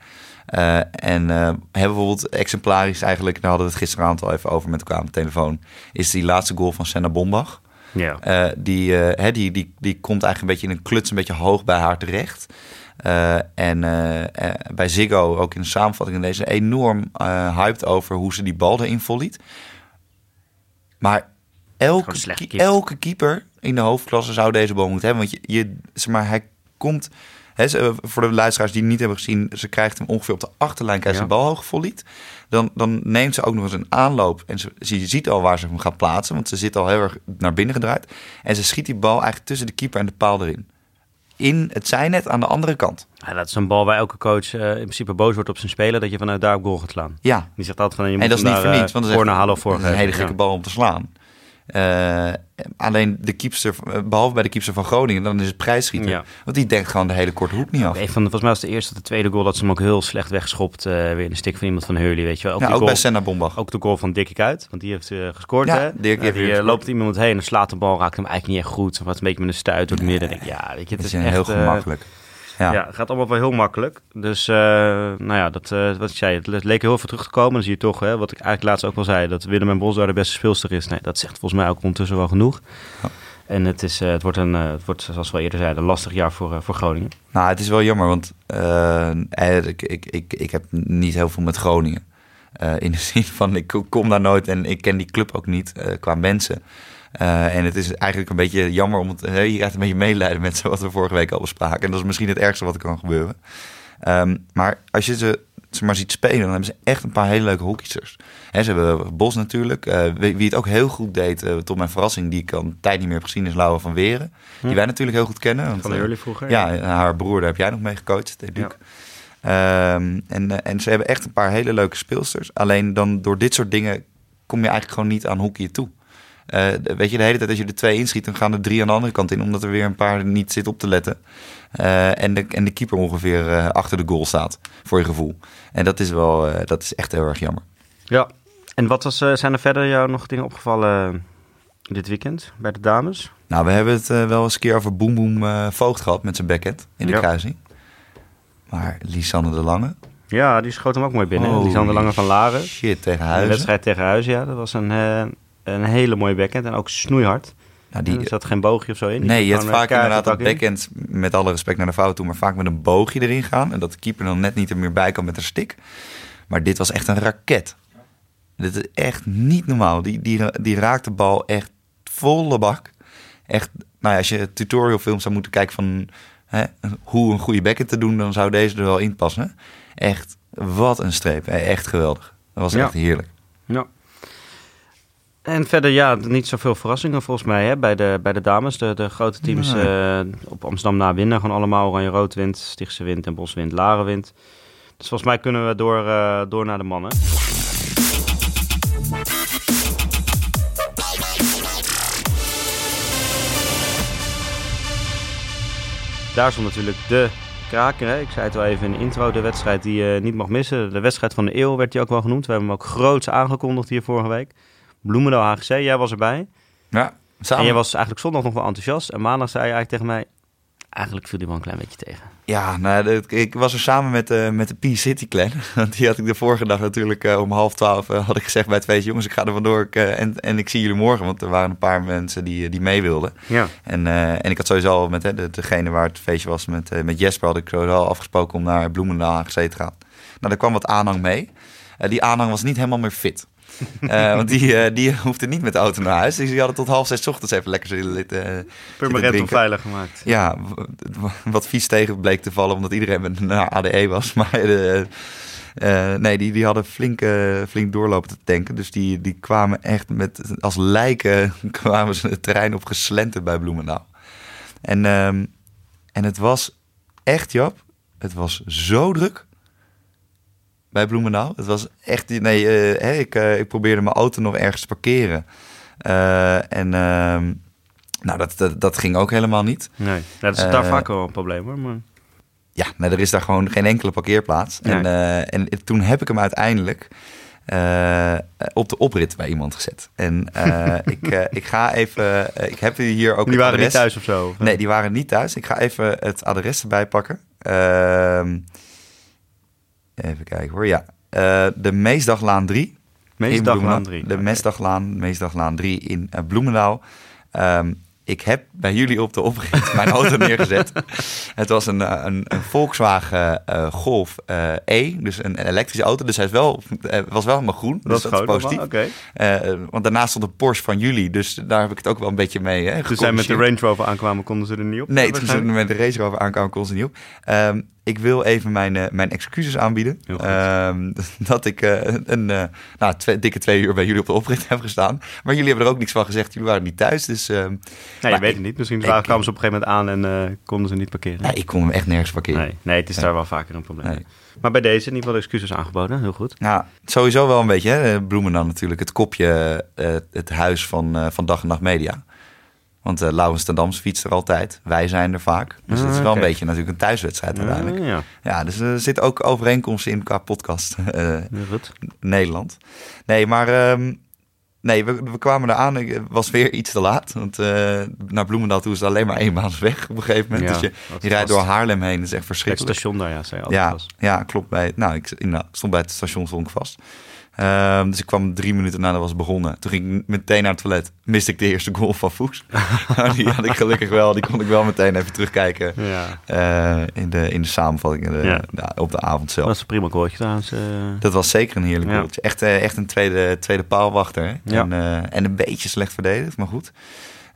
[0.54, 4.70] Uh, en uh, hebben bijvoorbeeld exemplarisch eigenlijk, daar hadden we het gisteravond al even over
[4.70, 5.60] met elkaar aan de telefoon,
[5.92, 7.61] is die laatste goal van Senna Bombach.
[7.92, 8.18] Ja.
[8.26, 11.32] Uh, die, hè, die, die, die komt eigenlijk een beetje in een kluts, een beetje
[11.32, 12.46] hoog bij haar terecht.
[13.54, 13.80] en
[14.74, 17.10] bij Ziggo, ook in de samenvatting in deze, enorm
[17.54, 19.38] hyped over hoe ze die bal erin volliet.
[20.98, 21.28] Maar
[21.76, 25.28] elke, elke keeper in de hoofdklasse zou deze bal moeten hebben.
[25.28, 26.44] Want je, je, zeg maar, hij
[26.76, 27.10] komt
[28.02, 31.00] voor de luisteraars die het niet hebben gezien, ze krijgt hem ongeveer op de achterlijn,
[31.00, 31.26] krijgt ja.
[31.26, 32.04] bal hoog volliet.
[32.48, 35.58] Dan, dan neemt ze ook nog eens een aanloop en ze, ze ziet al waar
[35.58, 38.12] ze hem gaat plaatsen, want ze zit al heel erg naar binnen gedraaid.
[38.42, 40.68] En ze schiet die bal eigenlijk tussen de keeper en de paal erin.
[41.36, 43.06] In het zijnet aan de andere kant.
[43.14, 45.70] Ja, dat is een bal waar elke coach uh, in principe boos wordt op zijn
[45.70, 47.18] speler, dat je vanuit daar op goal gaat slaan.
[47.20, 47.48] Ja.
[47.56, 49.26] Die zegt altijd van je moet en dat is niet voor niets, want dat is
[49.26, 51.10] halen of voor een hele gekke bal om te slaan.
[51.68, 52.32] Uh,
[52.76, 56.10] alleen de keepster, behalve bij de keepster van Groningen, dan is het prijsschieten.
[56.10, 56.24] Ja.
[56.44, 57.98] Want die denkt gewoon de hele korte hoek niet af.
[57.98, 59.80] Een van, volgens mij was de eerste of de tweede goal dat ze hem ook
[59.80, 60.86] heel slecht wegschopt.
[60.86, 62.56] Uh, weer in de stik van iemand van Hurley, weet je wel.
[62.56, 63.58] Ook, ja, ook goal, bij Senna Bombach.
[63.58, 65.68] Ook de goal van Dick uit, want die heeft uh, gescoord.
[65.68, 65.90] Ja, hè?
[65.94, 68.74] Dirk heeft die loopt iemand heen en slaat de bal, raakt hem eigenlijk niet echt
[68.74, 68.98] goed.
[68.98, 70.28] Wat een beetje met een stuit door het midden.
[70.28, 72.06] Denk, ja, weet je, het is, is echt, heel gemakkelijk.
[72.58, 72.72] Ja.
[72.72, 74.00] ja, het gaat allemaal wel heel makkelijk.
[74.12, 77.30] Dus, uh, nou ja, dat, uh, wat ik zei, het leek heel veel terug te
[77.30, 77.52] komen.
[77.52, 79.78] Dan zie je toch, hè, wat ik eigenlijk laatst ook al zei, dat Willem en
[79.78, 80.86] Bos daar de beste speelster is.
[80.86, 82.60] Nee, dat zegt volgens mij ook ondertussen wel genoeg.
[83.02, 83.08] Ja.
[83.46, 86.12] En het, is, uh, het, wordt een, het wordt, zoals we eerder zeiden, een lastig
[86.12, 87.10] jaar voor, voor Groningen.
[87.30, 88.32] Nou, het is wel jammer, want
[89.66, 92.04] ik, ik, ik, ik heb niet heel veel met Groningen.
[92.78, 95.72] in de zin van, ik kom daar nooit en ik ken die club ook niet
[96.00, 96.62] qua mensen.
[97.20, 99.20] Uh, en het is eigenlijk een beetje jammer om het.
[99.20, 101.80] Je krijgt een beetje medelijden met wat we vorige week al bespraken.
[101.80, 103.36] En dat is misschien het ergste wat er kan gebeuren.
[104.08, 107.26] Um, maar als je ze, ze maar ziet spelen, dan hebben ze echt een paar
[107.26, 108.16] hele leuke hockeysters.
[108.50, 109.86] He, ze hebben Bos natuurlijk.
[109.86, 112.78] Uh, wie, wie, het ook heel goed deed, tot mijn verrassing, die ik al een
[112.80, 114.32] tijd niet meer heb gezien, is Laura van Weren.
[114.60, 114.66] Hm.
[114.66, 115.68] Die wij natuurlijk heel goed kennen.
[115.68, 116.50] Want, van de Early vroeger.
[116.50, 118.76] Ja, haar broer, daar heb jij nog mee gecoacht, Duke.
[119.42, 119.94] Ja.
[119.94, 122.54] Um, en, en ze hebben echt een paar hele leuke speelsters.
[122.54, 124.04] Alleen dan door dit soort dingen
[124.46, 125.88] kom je eigenlijk gewoon niet aan hockey toe.
[126.54, 128.80] Uh, weet je, de hele tijd als je er twee inschiet, dan gaan er drie
[128.80, 131.16] aan de andere kant in, omdat er weer een paar niet zit op te letten.
[131.80, 135.38] Uh, en, de, en de keeper ongeveer uh, achter de goal staat, voor je gevoel.
[135.72, 137.62] En dat is wel, dat is echt heel erg jammer.
[138.04, 138.28] Ja,
[138.74, 141.24] en wat was, zijn er verder jou nog dingen opgevallen
[141.82, 143.32] dit weekend bij de dames?
[143.46, 146.48] Nou, we hebben het wel eens een keer over Boem Boem Voogd gehad met zijn
[146.48, 147.18] backhand in de ja.
[147.18, 147.56] kruising.
[148.68, 149.94] Maar Lisanne de Lange,
[150.26, 151.50] ja, die schoot hem ook mooi binnen.
[151.50, 152.62] Oh, Lisanne de Lange van Laren.
[152.62, 153.42] Shit, tegen Huizen.
[153.42, 154.44] De wedstrijd tegen Huizen, ja.
[154.44, 154.90] Dat was een,
[155.62, 157.54] een hele mooie backhand en ook snoeihard.
[158.02, 159.20] Die, er zat geen boogje of zo in.
[159.20, 162.26] Die nee, je hebt vaak inderdaad een backhand, met alle respect naar de fout toe,
[162.26, 163.72] maar vaak met een boogje erin gaan.
[163.72, 165.76] En dat de keeper dan net niet er meer bij kan met een stick.
[166.48, 167.76] Maar dit was echt een raket.
[168.56, 170.02] Dit is echt niet normaal.
[170.02, 171.70] Die, die, die raakt de bal echt
[172.04, 172.90] volle bak.
[173.46, 173.70] Echt,
[174.00, 176.08] nou ja, als je tutorialfilms zou moeten kijken van
[176.46, 176.64] hè,
[177.02, 179.56] hoe een goede backhand te doen, dan zou deze er wel in passen.
[179.94, 181.46] Echt, wat een streep.
[181.46, 182.34] Echt geweldig.
[182.54, 183.28] Dat was echt heerlijk.
[183.64, 183.86] Ja.
[185.42, 188.78] En verder, ja, niet zoveel verrassingen volgens mij hè, bij, de, bij de dames.
[188.78, 191.40] De, de grote teams uh, op Amsterdam na winnen.
[191.40, 194.32] Gewoon allemaal Oranje-Rood wint, Stichtse wint en Bos wint, Laren wint.
[194.96, 197.10] Dus volgens mij kunnen we door, uh, door naar de mannen.
[206.34, 207.28] Daar stond natuurlijk de
[207.68, 208.08] kraker.
[208.08, 208.20] Hè?
[208.20, 210.90] Ik zei het al even in de intro, de wedstrijd die je niet mag missen.
[210.90, 212.46] De wedstrijd van de eeuw werd die ook wel genoemd.
[212.46, 214.50] We hebben hem ook groots aangekondigd hier vorige week.
[215.02, 216.46] Bloemendaal HGC, jij was erbij.
[216.88, 217.62] Ja, samen.
[217.62, 219.08] En je was eigenlijk zondag nog wel enthousiast.
[219.08, 220.24] En maandag zei je eigenlijk tegen mij...
[220.90, 222.22] eigenlijk viel die wel een klein beetje tegen.
[222.44, 225.50] Ja, nou, ik was er samen met, de met de P-City Clan.
[225.74, 228.42] Want die had ik de vorige dag natuurlijk eh, om half twaalf eh, had ik
[228.42, 229.08] gezegd bij het feestje...
[229.08, 231.26] jongens, ik ga er vandoor ik, en, en ik zie jullie morgen.
[231.26, 233.32] Want er waren een paar mensen die, die mee wilden.
[233.46, 233.66] Ja.
[233.82, 234.06] En,
[234.42, 237.18] en ik had sowieso al met hè, de, degene waar het feestje was met, met
[237.18, 237.48] Jesper...
[237.48, 239.94] had ik sowieso al afgesproken om naar Bloemendaal AGC te gaan.
[240.40, 241.50] Nou, er kwam wat aanhang mee.
[241.98, 243.46] Die aanhang was niet helemaal meer fit.
[244.00, 246.36] Eh, want die, eh, die hoefde niet met de auto naar huis.
[246.36, 249.40] Dus die hadden tot half zes ochtends even lekker zitten zitten Permanent drinken.
[249.40, 250.22] onveilig gemaakt.
[250.24, 250.56] ja,
[251.44, 254.32] wat vies tegen bleek te vallen, omdat iedereen met naar ADE was.
[254.42, 255.06] Maar de,
[255.74, 258.74] eh, nee, die, die hadden flink, eh, flink doorlopen te tanken.
[258.74, 263.58] Dus die, die kwamen echt met, als lijken, kwamen ze het terrein op geslenterd bij
[263.58, 264.06] Bloemendaal.
[264.80, 265.44] En, ehm,
[266.12, 266.78] en het was
[267.22, 267.84] echt, Jap,
[268.18, 269.46] het was zo druk
[270.92, 271.52] bij Bloemendaal.
[271.56, 275.46] Het was echt, nee, eh, ik, eh, ik probeerde mijn auto nog ergens te parkeren.
[275.98, 277.52] Eh, en ehm,
[278.22, 279.90] nou, dat, dat, dat ging ook helemaal niet.
[279.96, 281.78] Nee, dat is daar vaak wel een probleem hoor.
[281.78, 281.96] Maar...
[282.72, 284.80] Ja, nee, er is daar gewoon geen enkele parkeerplaats.
[284.80, 285.44] En, Nee.
[285.44, 287.08] en toen heb ik hem uiteindelijk
[288.72, 290.08] op de oprit bij iemand gezet.
[290.14, 290.46] En
[291.04, 292.50] ik, ik ga even...
[292.70, 294.48] ik heb hier ook Die waren niet thuis of zo?
[294.48, 294.58] of?
[294.58, 295.54] Nee, die waren niet thuis.
[295.54, 297.40] Ik ga even het adres erbij pakken.
[300.22, 300.86] Even kijken hoor.
[300.86, 302.96] Ja, Eh, de Meesdaglaan 3.
[303.36, 303.96] Meeste in dag Bloemendaal.
[303.98, 304.26] aan drie.
[304.26, 304.42] De Oké.
[304.42, 307.00] Meesdaglaan, Meesdaglaan 3 in eh, Bloemendaal.
[307.50, 307.92] Ehm,
[308.24, 310.92] ik heb bij jullie op de oprit mijn auto neergezet.
[311.54, 314.36] Het was een, eh, een, een Volkswagen Golf
[314.84, 316.24] E, dus een, een elektrische auto.
[316.24, 316.82] Dus hij is wel,
[317.28, 318.78] was wel helemaal groen, dus Dat is dat is positief.
[318.84, 319.06] Oké.
[319.34, 322.28] Eh, want daarnaast stond een Porsche van jullie, dus daar heb ik het ook wel
[322.28, 323.54] een beetje mee hè, Toen zij met de.
[323.54, 325.08] Range Rover aankwamen, konden ze er niet op.
[325.08, 327.16] Nee, toen ze met de Range Rover aankwamen, kon ze niet op.
[327.44, 330.20] Ehm, ik wil even mijn, eh, mijn excuses aanbieden.
[330.26, 331.12] Ehm,
[331.50, 332.62] dat ik eh, een eh,
[332.98, 335.20] nou, twee- dikke twee uur bij jullie op de oprit heb gestaan.
[335.44, 336.52] Maar jullie hebben er ook niks van gezegd.
[336.52, 337.48] Jullie waren niet thuis, dus...
[337.48, 337.74] ehm,
[338.22, 338.78] Nee, je weet het niet.
[338.78, 341.42] Misschien ik- kwamen ze op een gegeven moment aan en konden ze niet parkeren.
[341.42, 342.60] nee, ik kon hem echt nergens parkeren.
[342.60, 344.06] Nee, nee, het is daar wel vaker een probleem.
[344.06, 344.26] Nee.
[344.60, 346.20] Maar bij deze in ieder geval excuses aangeboden.
[346.20, 346.60] Heel goed.
[346.60, 349.00] Nou, sowieso wel een beetje, hè, Bloemen dan natuurlijk.
[349.00, 349.84] Het kopje,
[350.30, 352.24] het huis van, van Dag en Nacht Media.
[353.02, 354.80] Want eh Laurens ten Dams fietst er altijd.
[354.84, 355.78] Wij zijn er vaak.
[355.86, 357.98] Dus het is wel een beetje natuurlijk een thuiswedstrijd uiteindelijk.
[357.98, 358.22] Ja, ja.
[358.42, 361.36] Ja, dus er zitten ook overeenkomsten in qua podcast eh,
[361.70, 361.92] goed.
[362.20, 362.76] Nederland.
[363.26, 364.12] Nee, maar ehm,
[364.80, 365.96] nee, we, we kwamen eraan.
[365.96, 367.32] Ik was weer iets te laat.
[367.32, 370.70] Want eh, naar Bloemendaal toe is het alleen maar één weg op een gegeven moment.
[370.70, 372.16] Ja, dus je, rijdt door Haarlem heen.
[372.16, 372.92] Dat is echt Het verschrikkelijk.
[372.98, 374.06] station daar, ja, zei je altijd Ja, was.
[374.18, 374.68] ja, klopt.
[374.68, 376.98] Bij, nou, ik nou, ik stond bij het station stond ik vast.
[377.56, 379.78] Ehm, dus ik kwam drie minuten nadat het was begonnen.
[379.78, 381.12] Toen ging ik meteen naar het toilet.
[381.24, 382.30] Miste ik de eerste goal van.
[383.16, 384.32] Nou, die had ik gelukkig wel.
[384.32, 386.38] Die kon ik wel meteen even terugkijken Ja.
[386.46, 388.60] eh, in, de, in de samenvatting in de- Ja.
[388.70, 389.66] de- op de avond zelf.
[389.66, 390.72] Dat is een prima koortje trouwens.
[390.72, 390.78] eh.
[391.18, 392.18] Dat was zeker een heerlijk Ja.
[392.18, 392.40] goaltje.
[392.40, 394.44] Echt, eh, echt een tweede, tweede paalwachter.
[394.64, 394.74] Hè?
[394.78, 394.92] En,
[395.30, 396.92] en een beetje slecht verdedigd, maar goed.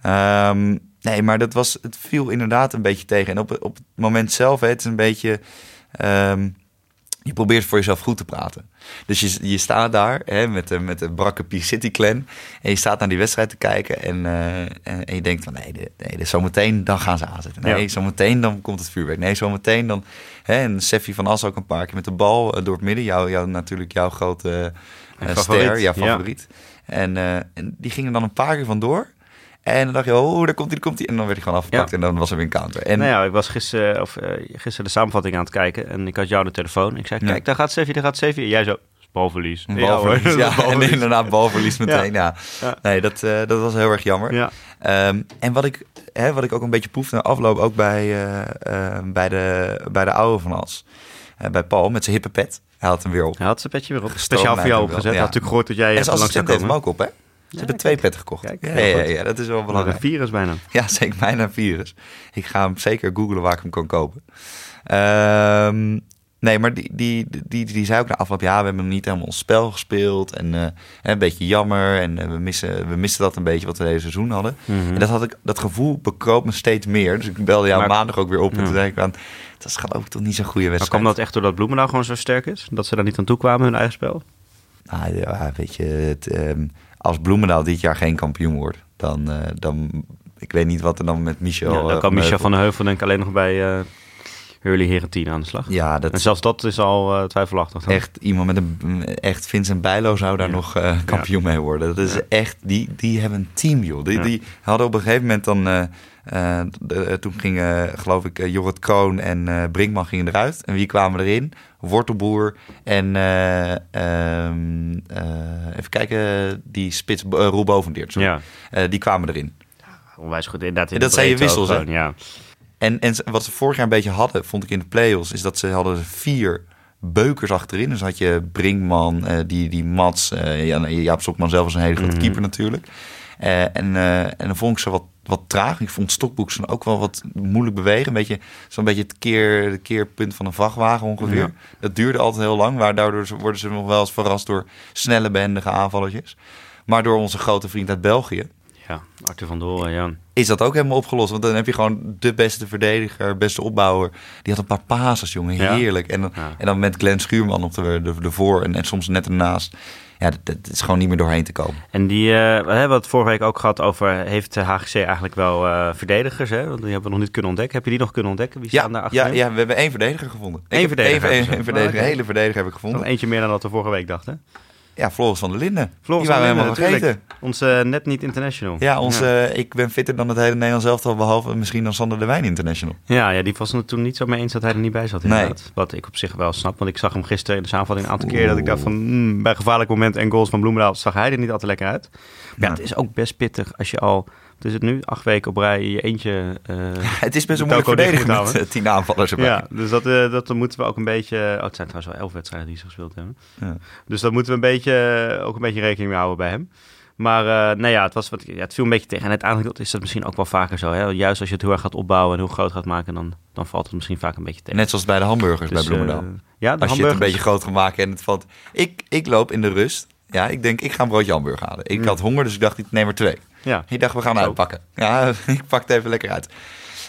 [0.02, 3.32] Ehm, nee, maar dat was, het viel inderdaad een beetje tegen.
[3.32, 5.40] En op, op het moment zelf, hè, het is een beetje...
[5.90, 6.48] ehm,
[7.26, 8.68] je probeert voor jezelf goed te praten.
[9.06, 12.26] Dus je, je staat daar hè, met, de, met de brakke P-City clan.
[12.62, 14.02] En je staat naar die wedstrijd te kijken.
[14.02, 17.26] En, eh, en, en je denkt van nee, de, nee de, zometeen dan gaan ze
[17.26, 17.62] aanzetten.
[17.62, 17.88] Nee, Ja.
[17.88, 19.18] zometeen dan komt het vuurwerk.
[19.18, 20.04] Nee, zometeen dan...
[20.42, 22.84] Hè, en Seffi van As ook een paar keer met de bal eh, door het
[22.84, 23.04] midden.
[23.04, 24.72] Jou, jou, natuurlijk jouw grote
[25.18, 26.06] eh, ster, jouw ja.
[26.06, 26.46] favoriet.
[26.84, 27.16] En,
[27.54, 29.14] en die gingen dan een paar keer vandoor.
[29.74, 31.06] En dan dacht je, oh, daar komt hij, komt hij.
[31.06, 31.96] En dan werd hij gewoon afgepakt Ja.
[31.96, 32.82] en dan was er weer een counter.
[32.82, 36.06] En nou ja, ik was gisteren, of, eh, gisteren de samenvatting aan het kijken en
[36.06, 36.96] ik had jou de telefoon.
[36.96, 37.30] Ik zei, Ja.
[37.32, 38.48] kijk, daar gaat Seffi, daar gaat Seffi.
[38.48, 38.76] Jij zo,
[39.12, 39.64] balverlies.
[39.68, 40.22] een Ja, balverlies.
[40.34, 40.90] En Balverlies.
[40.96, 42.12] inderdaad balverlies meteen.
[42.12, 42.34] Ja.
[42.82, 44.34] Nee, dat, eh, dat was heel erg jammer.
[44.34, 44.50] Ja.
[44.78, 48.24] Ehm, en wat ik, hè, wat ik ook een beetje proefde na afloop, ook bij,
[48.58, 50.84] eh, bij, de, bij de oude van As.
[51.50, 52.60] Bij Paul met zijn hippe pet.
[52.78, 53.38] Hij had hem weer op.
[53.38, 54.10] Hij had zijn petje weer op.
[54.14, 55.02] Speciaal voor jou opgezet.
[55.04, 56.74] Hij had natuurlijk gehoord dat jij en langs zou heeft hem komen.
[56.76, 57.06] ook op, hè?
[57.58, 57.78] Ze hebben kijk.
[57.78, 58.44] twee petten gekocht.
[58.46, 59.96] Kijk, ja, ja, ja, dat is wel Maar belangrijk.
[60.02, 60.54] een virus bijna.
[60.70, 61.94] Ja, zeker bijna virus.
[62.32, 64.22] Ik ga hem zeker googlen waar ik hem kan kopen.
[64.84, 65.98] Ehm,
[66.38, 68.40] nee, maar die, die, die, die, zei ook na afloop...
[68.40, 70.36] ja, we hebben niet helemaal ons spel gespeeld...
[70.36, 70.66] en eh,
[71.02, 74.00] een beetje jammer en eh, we, missen, we missen dat een beetje wat we deze
[74.00, 74.56] seizoen hadden.
[74.64, 74.78] Mhm.
[74.92, 77.16] En dat, had ik, dat gevoel bekroop me steeds meer.
[77.18, 78.56] Dus ik belde jou Maar- maandag ook weer op...
[78.56, 79.12] en toen zei ik aan...
[79.58, 81.02] dat is geloof ik toch niet zo'n goede Maar wedstrijd.
[81.02, 82.68] kwam dat echt doordat Bloemendaal gewoon zo sterk is?
[82.70, 84.22] Dat ze daar niet aan toe kwamen, hun eigen spel?
[84.84, 86.66] Nou, ja, weet je, het, ehm,
[87.06, 88.84] als Bloemendaal dit jaar geen kampioen wordt...
[88.96, 89.30] dan...
[89.30, 90.04] eh, dan
[90.38, 91.72] ik weet niet wat er dan met Michel...
[91.72, 93.80] Ja, dan eh, kan Michel van den Heuvel denk ik alleen nog bij eh
[94.66, 95.66] Hurley Herentien aan de slag.
[95.68, 97.84] Ja, dat En zelfs dat is al eh, twijfelachtig.
[97.84, 97.94] dan.
[97.94, 100.54] Echt iemand met een echt Vincent Bijlo zou daar Ja.
[100.54, 101.88] nog eh, kampioen mee worden.
[101.94, 102.20] Dat is Ja.
[102.28, 104.04] echt die die hebben een team joh.
[104.04, 105.66] Die, die hadden op een gegeven moment dan
[106.24, 111.20] eh, de- toen gingen geloof ik Jorrit Kroon en Brinkman gingen eruit en wie kwamen
[111.20, 111.52] erin?
[111.80, 118.12] Wortelboer en eh, ehm, eh, even kijken die spits Roel Bovendeert.
[118.12, 118.40] sorry.
[118.70, 119.52] Ja, die kwamen erin.
[120.16, 120.60] onwijs goed.
[120.60, 121.76] Inderdaad, in En dat zijn je wissels, hè?
[121.86, 122.14] Ja.
[122.78, 125.42] En, en wat ze vorig jaar een beetje hadden, vond ik in de play-offs, is
[125.42, 126.64] dat ze hadden vier
[127.00, 127.88] beukers achterin.
[127.88, 131.96] Dus had je Brinkman, uh, die, die Mats, uh, Jaap Stokman zelf was een hele
[131.96, 132.20] grote Mhm.
[132.20, 132.86] keeper natuurlijk.
[133.40, 135.80] Uh, en, uh, en dan vond ik ze wat, wat traag.
[135.80, 138.06] Ik vond Stokboeks dan ook wel wat moeilijk bewegen.
[138.06, 141.36] Een beetje, zo'n beetje het keer, keerpunt van een vrachtwagen ongeveer.
[141.36, 141.50] Ja.
[141.80, 142.78] Dat duurde altijd heel lang.
[142.78, 146.36] Maar daardoor worden ze nog wel eens verrast door snelle, behendige aanvalletjes.
[146.86, 148.48] Maar door onze grote vriend uit België,
[148.88, 150.10] Ja, Arthur van Doren, ja.
[150.32, 151.30] is dat ook helemaal opgelost.
[151.30, 154.10] Want dan heb je gewoon de beste verdediger, beste opbouwer.
[154.42, 155.54] Die had een paar passes, jongen.
[155.54, 155.74] Ja.
[155.74, 156.08] Heerlijk.
[156.08, 156.54] En, dan, Ja.
[156.58, 159.76] en dan met Glenn Schuurman op de, de, de voor en, en soms net ernaast.
[160.18, 161.74] Ja, dat, is gewoon niet meer doorheen te komen.
[161.90, 165.34] En die, eh, we hebben het vorige week ook gehad over, heeft de HGC eigenlijk
[165.34, 166.50] wel eh, verdedigers?
[166.50, 166.66] Hè?
[166.68, 167.76] Want die hebben we nog niet kunnen ontdekken.
[167.76, 168.60] Heb je die nog kunnen ontdekken?
[168.60, 170.62] Wie Ja, staan daar ja, ja, we hebben één verdediger gevonden.
[170.68, 171.98] Eén verdediger Één, verdediger.
[171.98, 173.02] Een hele verdediger heb ik gevonden.
[173.04, 174.42] eentje meer dan dat we vorige week dachten.
[174.96, 175.92] Ja, Floris van der Linden.
[176.00, 177.20] Floris die waren we helemaal vergeten.
[177.40, 178.76] Onze eh, net niet international.
[178.78, 182.24] Ja, onze, ik ben fitter dan het hele Nederlands elftal, behalve misschien dan Sander de
[182.24, 182.94] Wijn International.
[183.04, 185.06] Ja, ja, die was het toen niet zo mee eens dat hij er niet bij
[185.06, 185.70] zat inderdaad.
[185.74, 188.12] Wat ik op zich wel snap, want ik zag hem gisteren in de samenvatting een
[188.14, 191.14] aantal keer dat ik dacht van hmm, bij gevaarlijk moment en goals van Bloemendaal zag
[191.14, 192.08] hij er niet altijd lekker uit.
[192.12, 192.74] Maar Ja.
[192.74, 194.26] het is ook best pittig als je al,
[194.64, 196.30] is het nu, acht weken op rij je eentje...
[196.62, 196.76] eh,
[197.20, 199.46] Het is best een moeilijk verdedigen met eh, tien aanvallers erbij.
[199.46, 201.36] ja, dus dat, eh, dat moeten we ook een beetje...
[201.56, 203.36] Oh, het zijn trouwens wel elf wedstrijden die ze gespeeld hebben.
[203.60, 203.76] Ja.
[204.06, 206.70] Dus dat moeten we een beetje, ook een beetje rekening mee houden bij hem.
[207.16, 209.24] Maar eh nou ja, het, was wat, ja, het viel een beetje tegen.
[209.24, 210.92] En uiteindelijk is dat misschien ook wel vaker zo.
[210.92, 211.04] Hè?
[211.04, 213.66] Juist als je het heel erg gaat opbouwen en heel groot gaat maken, dan, dan
[213.66, 214.78] valt het misschien vaak een beetje tegen.
[214.78, 216.22] Net zoals bij de hamburgers Dus, bij Bloemendaal.
[216.22, 218.46] eh, ja, de Als je het een beetje groot gaat maken en het valt...
[218.72, 220.06] Ik, ik loop in de rust.
[220.30, 221.84] Ja, ik denk, ik ga een broodje hamburger halen.
[221.86, 222.06] Ik Mm.
[222.06, 223.36] had honger, dus ik dacht, ik neem er twee.
[223.62, 224.80] Ja, Ik dacht, we gaan uitpakken.
[224.94, 226.48] Ja, ik pak het even lekker uit.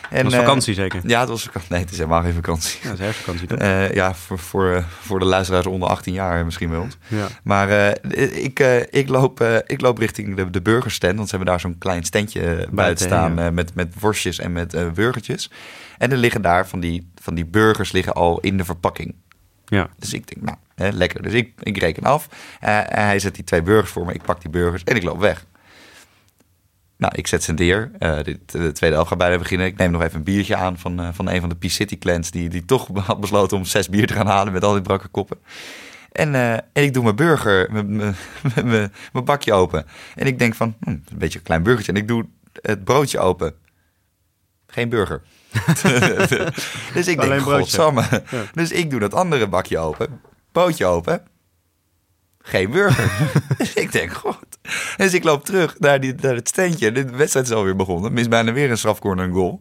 [0.10, 1.02] En, dat was eh, vakantie zeker.
[1.06, 1.72] ja, het was vakantie.
[1.72, 2.80] Nee, het is helemaal geen vakantie.
[2.84, 3.58] Ja, dat is herfstvakantie toch?
[3.58, 6.98] Eh, ja, voor, voor, eh, voor de luisteraars onder 18 jaar misschien ons.
[7.08, 7.28] Ja.
[7.44, 11.16] Maar ik, ik, loop, ik loop richting de, de burgerstand.
[11.16, 13.52] Want ze hebben daar zo'n klein standje buiten staan ja.
[13.52, 15.52] met, met worstjes en met burgertjes.
[15.98, 19.16] En er liggen daar van die, van die burgers liggen al in de verpakking.
[19.66, 19.90] ja.
[20.00, 21.22] Dus ik denk, nou, lekker.
[21.22, 22.28] Dus ik, ik reken af.
[22.60, 24.14] En hij zet die twee burgers voor me.
[24.14, 25.46] Ik pak die burgers en ik loop weg.
[26.98, 27.92] Nou, ik zet ze neer.
[28.00, 29.68] Eh, de, de tweede helft gaat bijna beginnen.
[29.68, 32.32] Ik neem nog even een biertje aan van, eh, van een van de P-City clans...
[32.32, 35.08] Die, die toch had besloten om zes bier te gaan halen met al die brakke
[35.08, 35.38] koppen.
[36.12, 37.72] En, en ik doe mijn burger,
[38.64, 38.92] mijn-
[39.24, 39.86] bakje open.
[40.16, 41.92] En ik denk van, hm, een beetje een klein burgertje.
[41.92, 42.26] En ik doe
[42.62, 43.54] het broodje open.
[44.68, 45.22] Geen burger.
[46.94, 48.24] dus ik Alleen denk, godsamme.
[48.30, 48.44] Ja.
[48.54, 50.22] Dus ik doe dat andere bakje open.
[50.58, 51.22] Broodje open.
[52.40, 53.32] Geen burger.
[53.58, 54.46] dus ik denk, god.
[54.98, 56.92] Dus ik loop terug naar, die, naar het standje.
[56.92, 58.14] De wedstrijd is alweer begonnen.
[58.14, 59.60] Mis bijna weer een strafcorner en goal.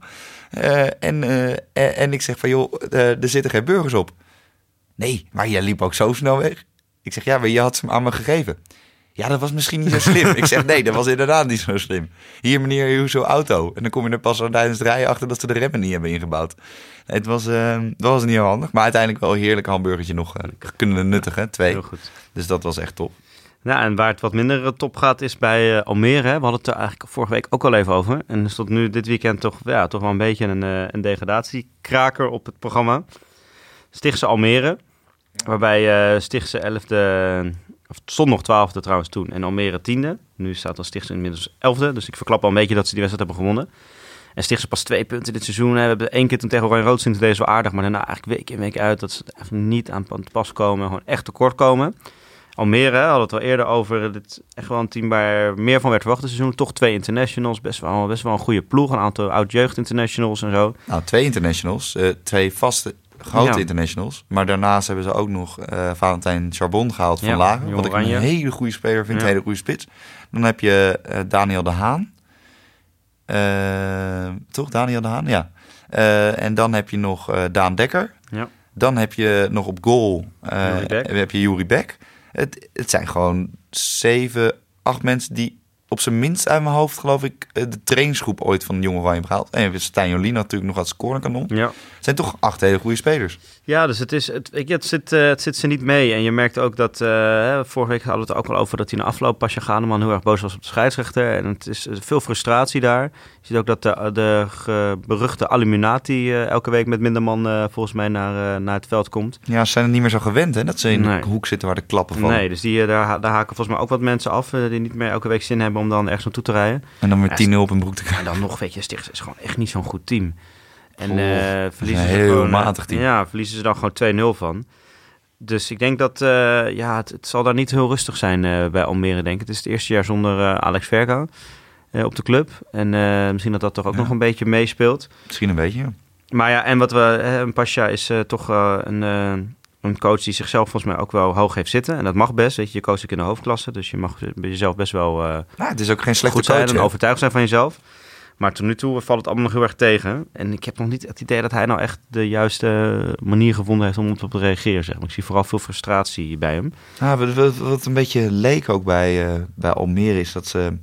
[0.50, 4.10] Eh, en, eh, en, en ik zeg van, joh, eh, er zitten geen burgers op.
[4.94, 6.64] Nee, maar jij liep ook zo snel weg.
[7.02, 8.58] Ik zeg, ja, maar je had ze aan me gegeven.
[9.16, 10.26] Ja, dat was misschien niet zo slim.
[10.30, 12.08] ik zeg, nee, dat was inderdaad niet zo slim.
[12.40, 13.72] Hier, meneer, uw zo'n auto.
[13.74, 15.92] En dan kom je er pas tijdens het rijden achter dat ze de remmen niet
[15.92, 16.54] hebben ingebouwd.
[17.06, 18.72] Het was, eh, dat was niet heel handig.
[18.72, 21.50] Maar uiteindelijk wel een heerlijk hamburgertje nog eh, kunnen nuttigen.
[21.50, 21.72] Twee.
[21.72, 22.10] Heel goed.
[22.32, 23.12] Dus dat was echt top.
[23.62, 26.22] Nou, en waar het wat minder eh, top gaat is bij eh, Almere.
[26.22, 28.22] We hadden het er eigenlijk vorige week ook al even over.
[28.26, 32.28] En er stond nu dit weekend toch, ja, toch wel een beetje een, een degradatiekraker
[32.28, 33.04] op het programma.
[33.90, 34.78] Stichtse Almere.
[35.44, 37.56] Waarbij Stichtse 11e,
[37.88, 40.20] of het stond nog 12e trouwens toen, en Almere 10e.
[40.36, 41.92] Nu staat dan Stichtse inmiddels 11e.
[41.92, 43.74] Dus ik verklap al een beetje dat ze die wedstrijd hebben gewonnen.
[44.34, 45.72] En Stichtse pas twee punten dit seizoen.
[45.72, 47.72] We hebben één keer toen tegen Oranje Rood zien deze wel aardig.
[47.72, 50.52] Maar daarna eigenlijk week in week uit dat ze het eigenlijk niet aan te pas
[50.52, 50.86] komen.
[50.86, 51.94] Gewoon echt tekort komen.
[52.54, 54.12] Almere hadden het al eerder over.
[54.12, 56.54] Dit echt wel een team waar meer van werd verwacht dit seizoen.
[56.54, 57.60] Toch twee internationals.
[57.60, 58.90] Best wel, best wel een goede ploeg.
[58.90, 60.74] Een aantal oud-jeugd internationals en zo.
[60.84, 61.94] Nou, twee internationals.
[61.94, 63.56] eh, twee vaste grote Ja.
[63.56, 64.24] internationals.
[64.28, 67.70] Maar daarnaast hebben ze ook nog eh Valentijn Charbon gehaald van Ja, Lagen.
[67.70, 69.18] Wat ik een hele goede speler vind.
[69.18, 69.24] Ja.
[69.24, 69.86] Een hele goede spits.
[70.30, 72.12] Dan heb je eh, Daniel de Haan.
[73.24, 74.68] Eh, toch?
[74.70, 75.26] Daniel de Haan?
[75.26, 75.50] Ja.
[76.34, 78.14] En dan heb je nog Daan Dekker.
[78.30, 78.48] Ja.
[78.74, 81.96] Dan heb je nog op goal heb je Juri Beck.
[82.32, 84.52] Het, het zijn gewoon zeven,
[84.82, 88.64] acht mensen die op zijn minst uit mijn hoofd, geloof ik, eh, de trainingsgroep ooit
[88.64, 89.50] van Jong Oranje hebben gehaald.
[89.50, 91.44] En je Stijn Jolien natuurlijk nog als scorenkanon.
[91.48, 91.66] Ja.
[91.66, 93.38] Het zijn toch acht hele goede spelers.
[93.66, 96.12] Ja, dus het, is, het, je, het, zit, eh, het zit ze niet mee.
[96.12, 98.90] En je merkt ook dat, eh, vorige week hadden we het ook al over dat
[98.90, 101.36] hij na afloop Pasja Ganeman heel erg boos was op de scheidsrechter.
[101.36, 103.02] En het is eh, veel frustratie daar.
[103.02, 103.08] Je
[103.40, 104.46] ziet ook dat de, de
[105.06, 109.38] beruchte Illuminati eh, elke week met minder man volgens mij naar, naar het veld komt.
[109.42, 110.64] Ja, ze zijn er niet meer zo gewend, hè?
[110.64, 111.20] Dat ze in Nee.
[111.20, 112.36] de hoek zitten waar de klappen vallen.
[112.36, 115.10] Nee, dus die, daar, daar haken volgens mij ook wat mensen af die niet meer
[115.10, 116.82] elke week zin hebben om dan ergens naartoe te rijden.
[117.00, 118.26] En dan weer 10-0 op een broek te krijgen.
[118.26, 120.34] En dan nog, weet je, Sticht is gewoon echt niet zo'n goed team.
[120.96, 123.00] En eh, verliezen ze gewoon, eh, matig team.
[123.00, 124.64] Ja, verliezen ze dan gewoon 2-0 van.
[125.38, 126.28] Dus ik denk dat, eh,
[126.70, 129.40] ja, het, het zal daar niet heel rustig zijn bij Almere, denk ik.
[129.40, 131.26] Het is het eerste jaar zonder Alex Verga.
[131.92, 132.50] op de club.
[132.70, 132.88] En
[133.32, 135.08] misschien dat dat toch ook nog een beetje meespeelt.
[135.26, 135.78] Misschien een beetje.
[135.78, 135.92] ja.
[136.28, 137.38] Maar ja, en wat we...
[137.40, 139.02] Een Pasha is toch een,
[139.80, 141.96] een coach die zichzelf volgens mij ook wel hoog heeft zitten.
[141.96, 142.78] En dat mag best, weet je.
[142.78, 143.72] Je coacht ook in de hoofdklasse.
[143.72, 146.78] Dus je mag jezelf best wel Nou, het is ook geen slechte goed zijn en
[146.78, 147.78] overtuigd zijn van jezelf.
[148.36, 150.26] Maar tot nu toe valt het allemaal nog heel erg tegen.
[150.32, 153.86] En ik heb nog niet het idee dat hij nou echt de juiste manier gevonden
[153.86, 154.84] heeft om op te reageren.
[154.84, 155.04] Zeg maar.
[155.04, 156.72] Ik zie vooral veel frustratie bij hem.
[157.00, 160.76] Nou, wat, wat, wat een beetje leek ook bij, eh, bij Almere is dat ze...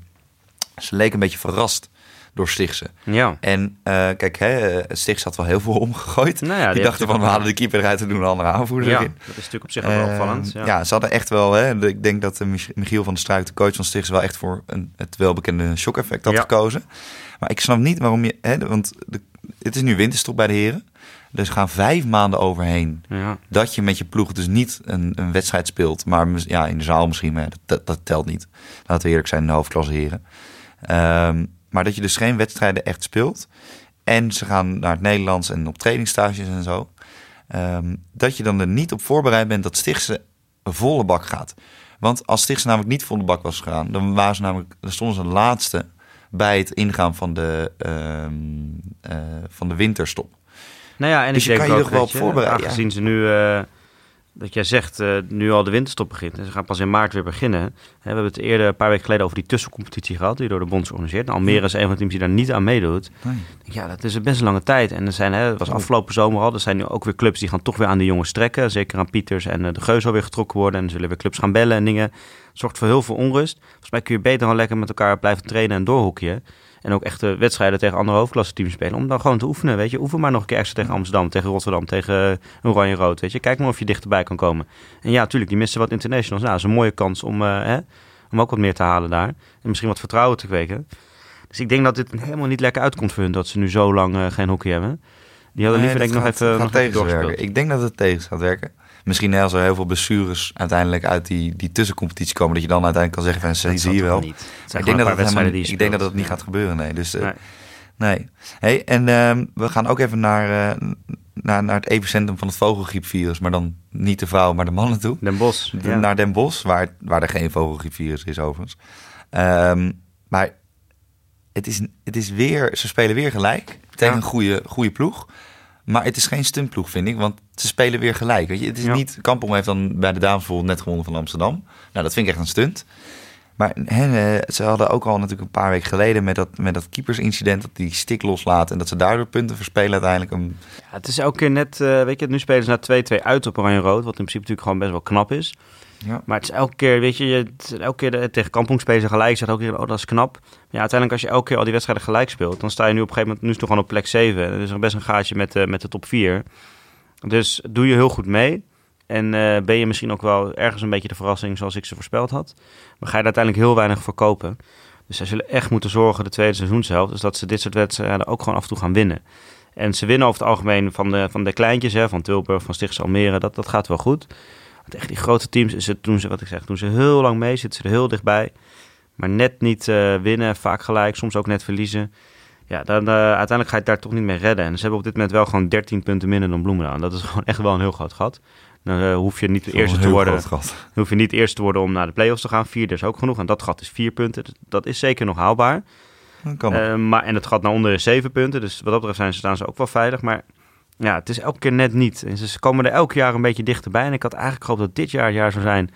[0.77, 1.89] Ze leek een beetje verrast
[2.33, 2.85] door Stichtse.
[3.03, 3.37] Ja.
[3.39, 6.41] En eh, kijk, hè, eh, Stichtse had wel heel veel omgegooid.
[6.41, 8.89] Nou ja, die, dachten van, we halen de keeper eruit en doen een andere aanvoerder
[8.89, 9.15] Ja, erin.
[9.19, 10.51] dat is natuurlijk op zich wel Eh, opvallend.
[10.51, 10.65] ja.
[10.65, 10.83] Ja.
[10.83, 11.53] ze hadden echt wel.
[11.53, 14.21] Hè, de- ik denk dat Mich- Michiel van der Struik, de coach van Stichtse, wel
[14.21, 16.39] echt voor een, het welbekende shock-effect had Ja.
[16.41, 16.83] gekozen.
[17.43, 18.37] Maar ik snap niet waarom je.
[18.41, 19.21] Hè, want de,
[19.61, 20.87] het is nu winterstop bij de heren.
[21.31, 23.03] Dus gaan vijf maanden overheen.
[23.09, 23.37] Ja.
[23.47, 26.05] Dat je met je ploeg dus niet een, een wedstrijd speelt.
[26.05, 27.33] Maar ja, in de zaal misschien.
[27.33, 28.47] Maar dat, telt niet.
[28.85, 30.25] Laten we eerlijk zijn, in de hoofdklasse heren.
[30.81, 33.47] Ehm, maar dat je dus geen wedstrijden echt speelt.
[34.03, 36.89] En ze gaan naar het Nederlands en op trainingsstages en zo.
[37.47, 40.21] Ehm, dat je dan er niet op voorbereid bent dat Stichtse
[40.63, 41.53] volle bak gaat.
[41.99, 45.15] Want als Stichtse namelijk niet volle bak was gegaan, dan, waren ze namelijk, dan stonden
[45.15, 45.85] ze laatste
[46.35, 48.33] bij het ingaan van de, ehm,
[49.01, 49.17] eh,
[49.47, 50.33] van de winterstop.
[50.97, 52.65] Nou ja, en Dus ik je denk kan je ook, er wel op voorbereiden, ja.
[52.65, 53.61] Aangezien ze nu, eh,
[54.33, 56.37] dat jij zegt, eh, nu al de winterstop begint.
[56.37, 57.61] En ze gaan pas in maart weer beginnen.
[57.61, 60.37] Hè, we hebben het eerder een paar weken geleden over die tussencompetitie gehad.
[60.37, 61.25] Die door de bond is georganiseerd.
[61.25, 63.11] Nou, Almere is een van de teams die daar niet aan meedoet.
[63.21, 63.35] Nee.
[63.63, 64.91] Ja, dat is best een lange tijd.
[64.91, 66.53] En er zijn, hè, het was afgelopen zomer al.
[66.53, 68.71] Er zijn nu ook weer clubs die gaan toch weer aan de jongens trekken.
[68.71, 70.79] Zeker aan Pieters en eh, de Geus alweer getrokken worden.
[70.79, 72.03] En er zullen weer clubs gaan bellen en dingen.
[72.03, 72.13] Het
[72.53, 73.57] zorgt voor heel veel onrust.
[73.69, 76.41] Volgens mij kun je beter gewoon lekker met elkaar blijven trainen en doorhoekje.
[76.83, 78.93] En ook echte wedstrijden tegen andere hoofdklasse teams spelen.
[78.93, 79.99] Om dan gewoon te oefenen, weet je.
[79.99, 83.39] Oefen maar nog een keer extra tegen Amsterdam, tegen Rotterdam, tegen eh, Oranje-Rood, weet je.
[83.39, 84.67] Kijk maar of je dichterbij kan komen.
[85.01, 86.43] En ja, natuurlijk, die missen wat internationals.
[86.43, 87.77] Nou, dat is een mooie kans om, eh, hè,
[88.31, 89.27] om ook wat meer te halen daar.
[89.27, 90.87] En misschien wat vertrouwen te kweken.
[91.47, 93.93] Dus ik denk dat dit helemaal niet lekker uitkomt voor hun, dat ze nu zo
[93.93, 95.01] lang eh, geen hockey hebben.
[95.53, 97.41] Die hadden liever Nee, denk ik nog even, nog even doorgespeeld.
[97.41, 98.71] Ik denk dat het tegen gaat werken.
[99.03, 102.83] Misschien als er heel veel blessures uiteindelijk uit die, die tussencompetitie komen, dat je dan
[102.83, 104.19] uiteindelijk kan zeggen van zie, Dat zie je wel.
[104.19, 104.29] niet.
[104.73, 106.93] Ik denk, dat helemaal, die je ik denk dat dat niet gaat gebeuren, nee.
[106.93, 107.33] Dus, eh, Nee.
[107.97, 108.29] nee.
[108.59, 110.87] Hey, en ehm, we gaan ook even naar, eh,
[111.33, 114.99] naar, naar het epicentrum van het vogelgriepvirus, maar dan niet de vrouwen, maar de mannen
[114.99, 115.17] toe.
[115.19, 115.71] Den Bosch.
[115.71, 115.95] De- ja.
[115.97, 118.77] Naar Den Bosch, waar, waar er geen vogelgriepvirus is overigens.
[119.29, 119.91] Ehm,
[120.27, 120.49] maar
[121.53, 124.19] het is, het is weer, ze spelen weer gelijk tegen Ja.
[124.21, 125.27] een goede, goede ploeg.
[125.83, 128.47] Maar het is geen stuntploeg, vind ik, want ze spelen weer gelijk.
[128.47, 128.65] Weet je?
[128.65, 128.93] Het is Ja.
[128.93, 131.63] niet, Kampong heeft dan bij de dames bijvoorbeeld net gewonnen van Amsterdam.
[131.93, 132.85] Nou, dat vind ik echt een stunt.
[133.55, 136.73] Maar hè, eh, ze hadden ook al natuurlijk een paar weken geleden met dat, met
[136.73, 140.31] dat keepersincident, dat die stick loslaat en dat ze daardoor punten verspelen uiteindelijk.
[140.31, 143.23] Een, Ja, het is elke keer net, eh, weet je, nu spelen ze na 2-2
[143.23, 145.53] uit op Oranje-Rood, wat in principe natuurlijk gewoon best wel knap is.
[146.05, 146.21] Ja.
[146.25, 147.45] Maar het is elke keer, weet je,
[147.79, 149.37] elke keer tegen Kampong spelen ze gelijk.
[149.37, 150.37] Zegt elke keer, oh, dat is knap.
[150.41, 152.93] Maar ja, uiteindelijk als je elke keer al die wedstrijden gelijk speelt, dan sta je
[152.93, 154.45] nu op een gegeven moment, nu is het gewoon op plek 7.
[154.45, 156.43] En er is nog best een gaatje met, eh, met de top 4.
[157.27, 158.63] Dus doe je heel goed mee.
[159.05, 161.95] En eh, ben je misschien ook wel ergens een beetje de verrassing zoals ik ze
[161.95, 162.53] voorspeld had.
[162.99, 164.57] Maar ga je er uiteindelijk heel weinig verkopen.
[165.07, 167.11] Dus zij zullen echt moeten zorgen de tweede seizoenshelft.
[167.11, 169.21] Dus dat ze dit soort wedstrijden ook gewoon af en toe gaan winnen.
[169.73, 172.73] En ze winnen over het algemeen van de, van de kleintjes, hè, van Tilburg, van
[172.73, 173.39] Stichtse Almere.
[173.39, 174.27] Dat, dat gaat wel goed.
[174.83, 177.21] Want tegen die grote teams is het, doen ze, wat ik zeg, doen ze heel
[177.21, 178.51] lang mee, zitten ze er heel dichtbij.
[179.15, 182.13] Maar net niet eh, winnen, vaak gelijk, soms ook net verliezen.
[182.67, 184.65] Ja, dan, eh, uiteindelijk ga je het daar toch niet mee redden.
[184.65, 186.99] En ze hebben op dit moment wel gewoon 13 punten minder dan Bloemendaal.
[186.99, 188.39] Dat is gewoon echt wel een heel groot gat.
[188.83, 190.41] Dan eh, hoef je niet de eerste te worden.
[190.49, 190.61] Dan
[190.93, 192.65] hoef je niet eerst te worden om naar de play-offs te gaan.
[192.65, 193.39] Vierde is ook genoeg.
[193.39, 194.43] En dat gat is vier punten.
[194.43, 195.83] Dus Dat is zeker nog haalbaar.
[196.43, 198.61] Dat kan maar, en het gat naar onder is zeven punten.
[198.61, 200.21] Dus wat dat betreft zijn ze, staan ze ook wel veilig.
[200.21, 200.43] Maar
[200.97, 202.23] ja, het is elke keer net niet.
[202.23, 204.05] En ze komen er elk jaar een beetje dichterbij.
[204.05, 205.91] En ik had eigenlijk gehoopt dat dit jaar het jaar zou zijn.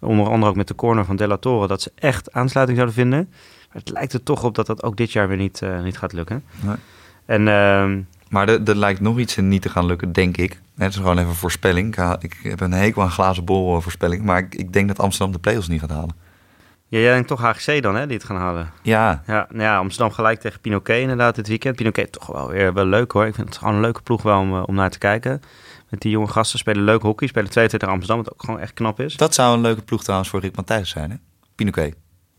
[0.00, 1.66] Onder andere ook met de corner van Della Torre.
[1.66, 3.28] Dat ze echt aansluiting zouden vinden.
[3.68, 5.98] Maar het lijkt er toch op dat dat ook dit jaar weer niet, eh, niet
[5.98, 6.44] gaat lukken.
[6.60, 6.76] Nee.
[7.24, 10.60] En ehm, Maar er, lijkt nog iets in niet te gaan lukken, denk ik.
[10.76, 11.96] Het is gewoon even een voorspelling.
[12.20, 14.24] Ik heb een hekel aan glazen bol eh, voorspelling.
[14.24, 16.14] Maar ik, ik denk dat Amsterdam de play-offs niet gaat halen.
[16.92, 18.70] Ja, jij denkt toch HGC dan, hè, die het gaan halen.
[18.82, 21.76] Ja, Ja, nou ja, Amsterdam gelijk tegen Pinoquet inderdaad dit weekend.
[21.76, 23.26] Pinoquet toch wel weer wel leuk hoor.
[23.26, 25.42] Ik vind het gewoon een leuke ploeg wel om, eh, om naar te kijken.
[25.88, 27.28] Met die jonge gasten spelen leuk hockey.
[27.28, 29.16] Spelen 2-2 tegen Amsterdam, wat ook gewoon echt knap is.
[29.16, 31.16] dat zou een leuke ploeg trouwens voor Rick Matthijs zijn, hè?
[31.54, 31.94] Pinoquet.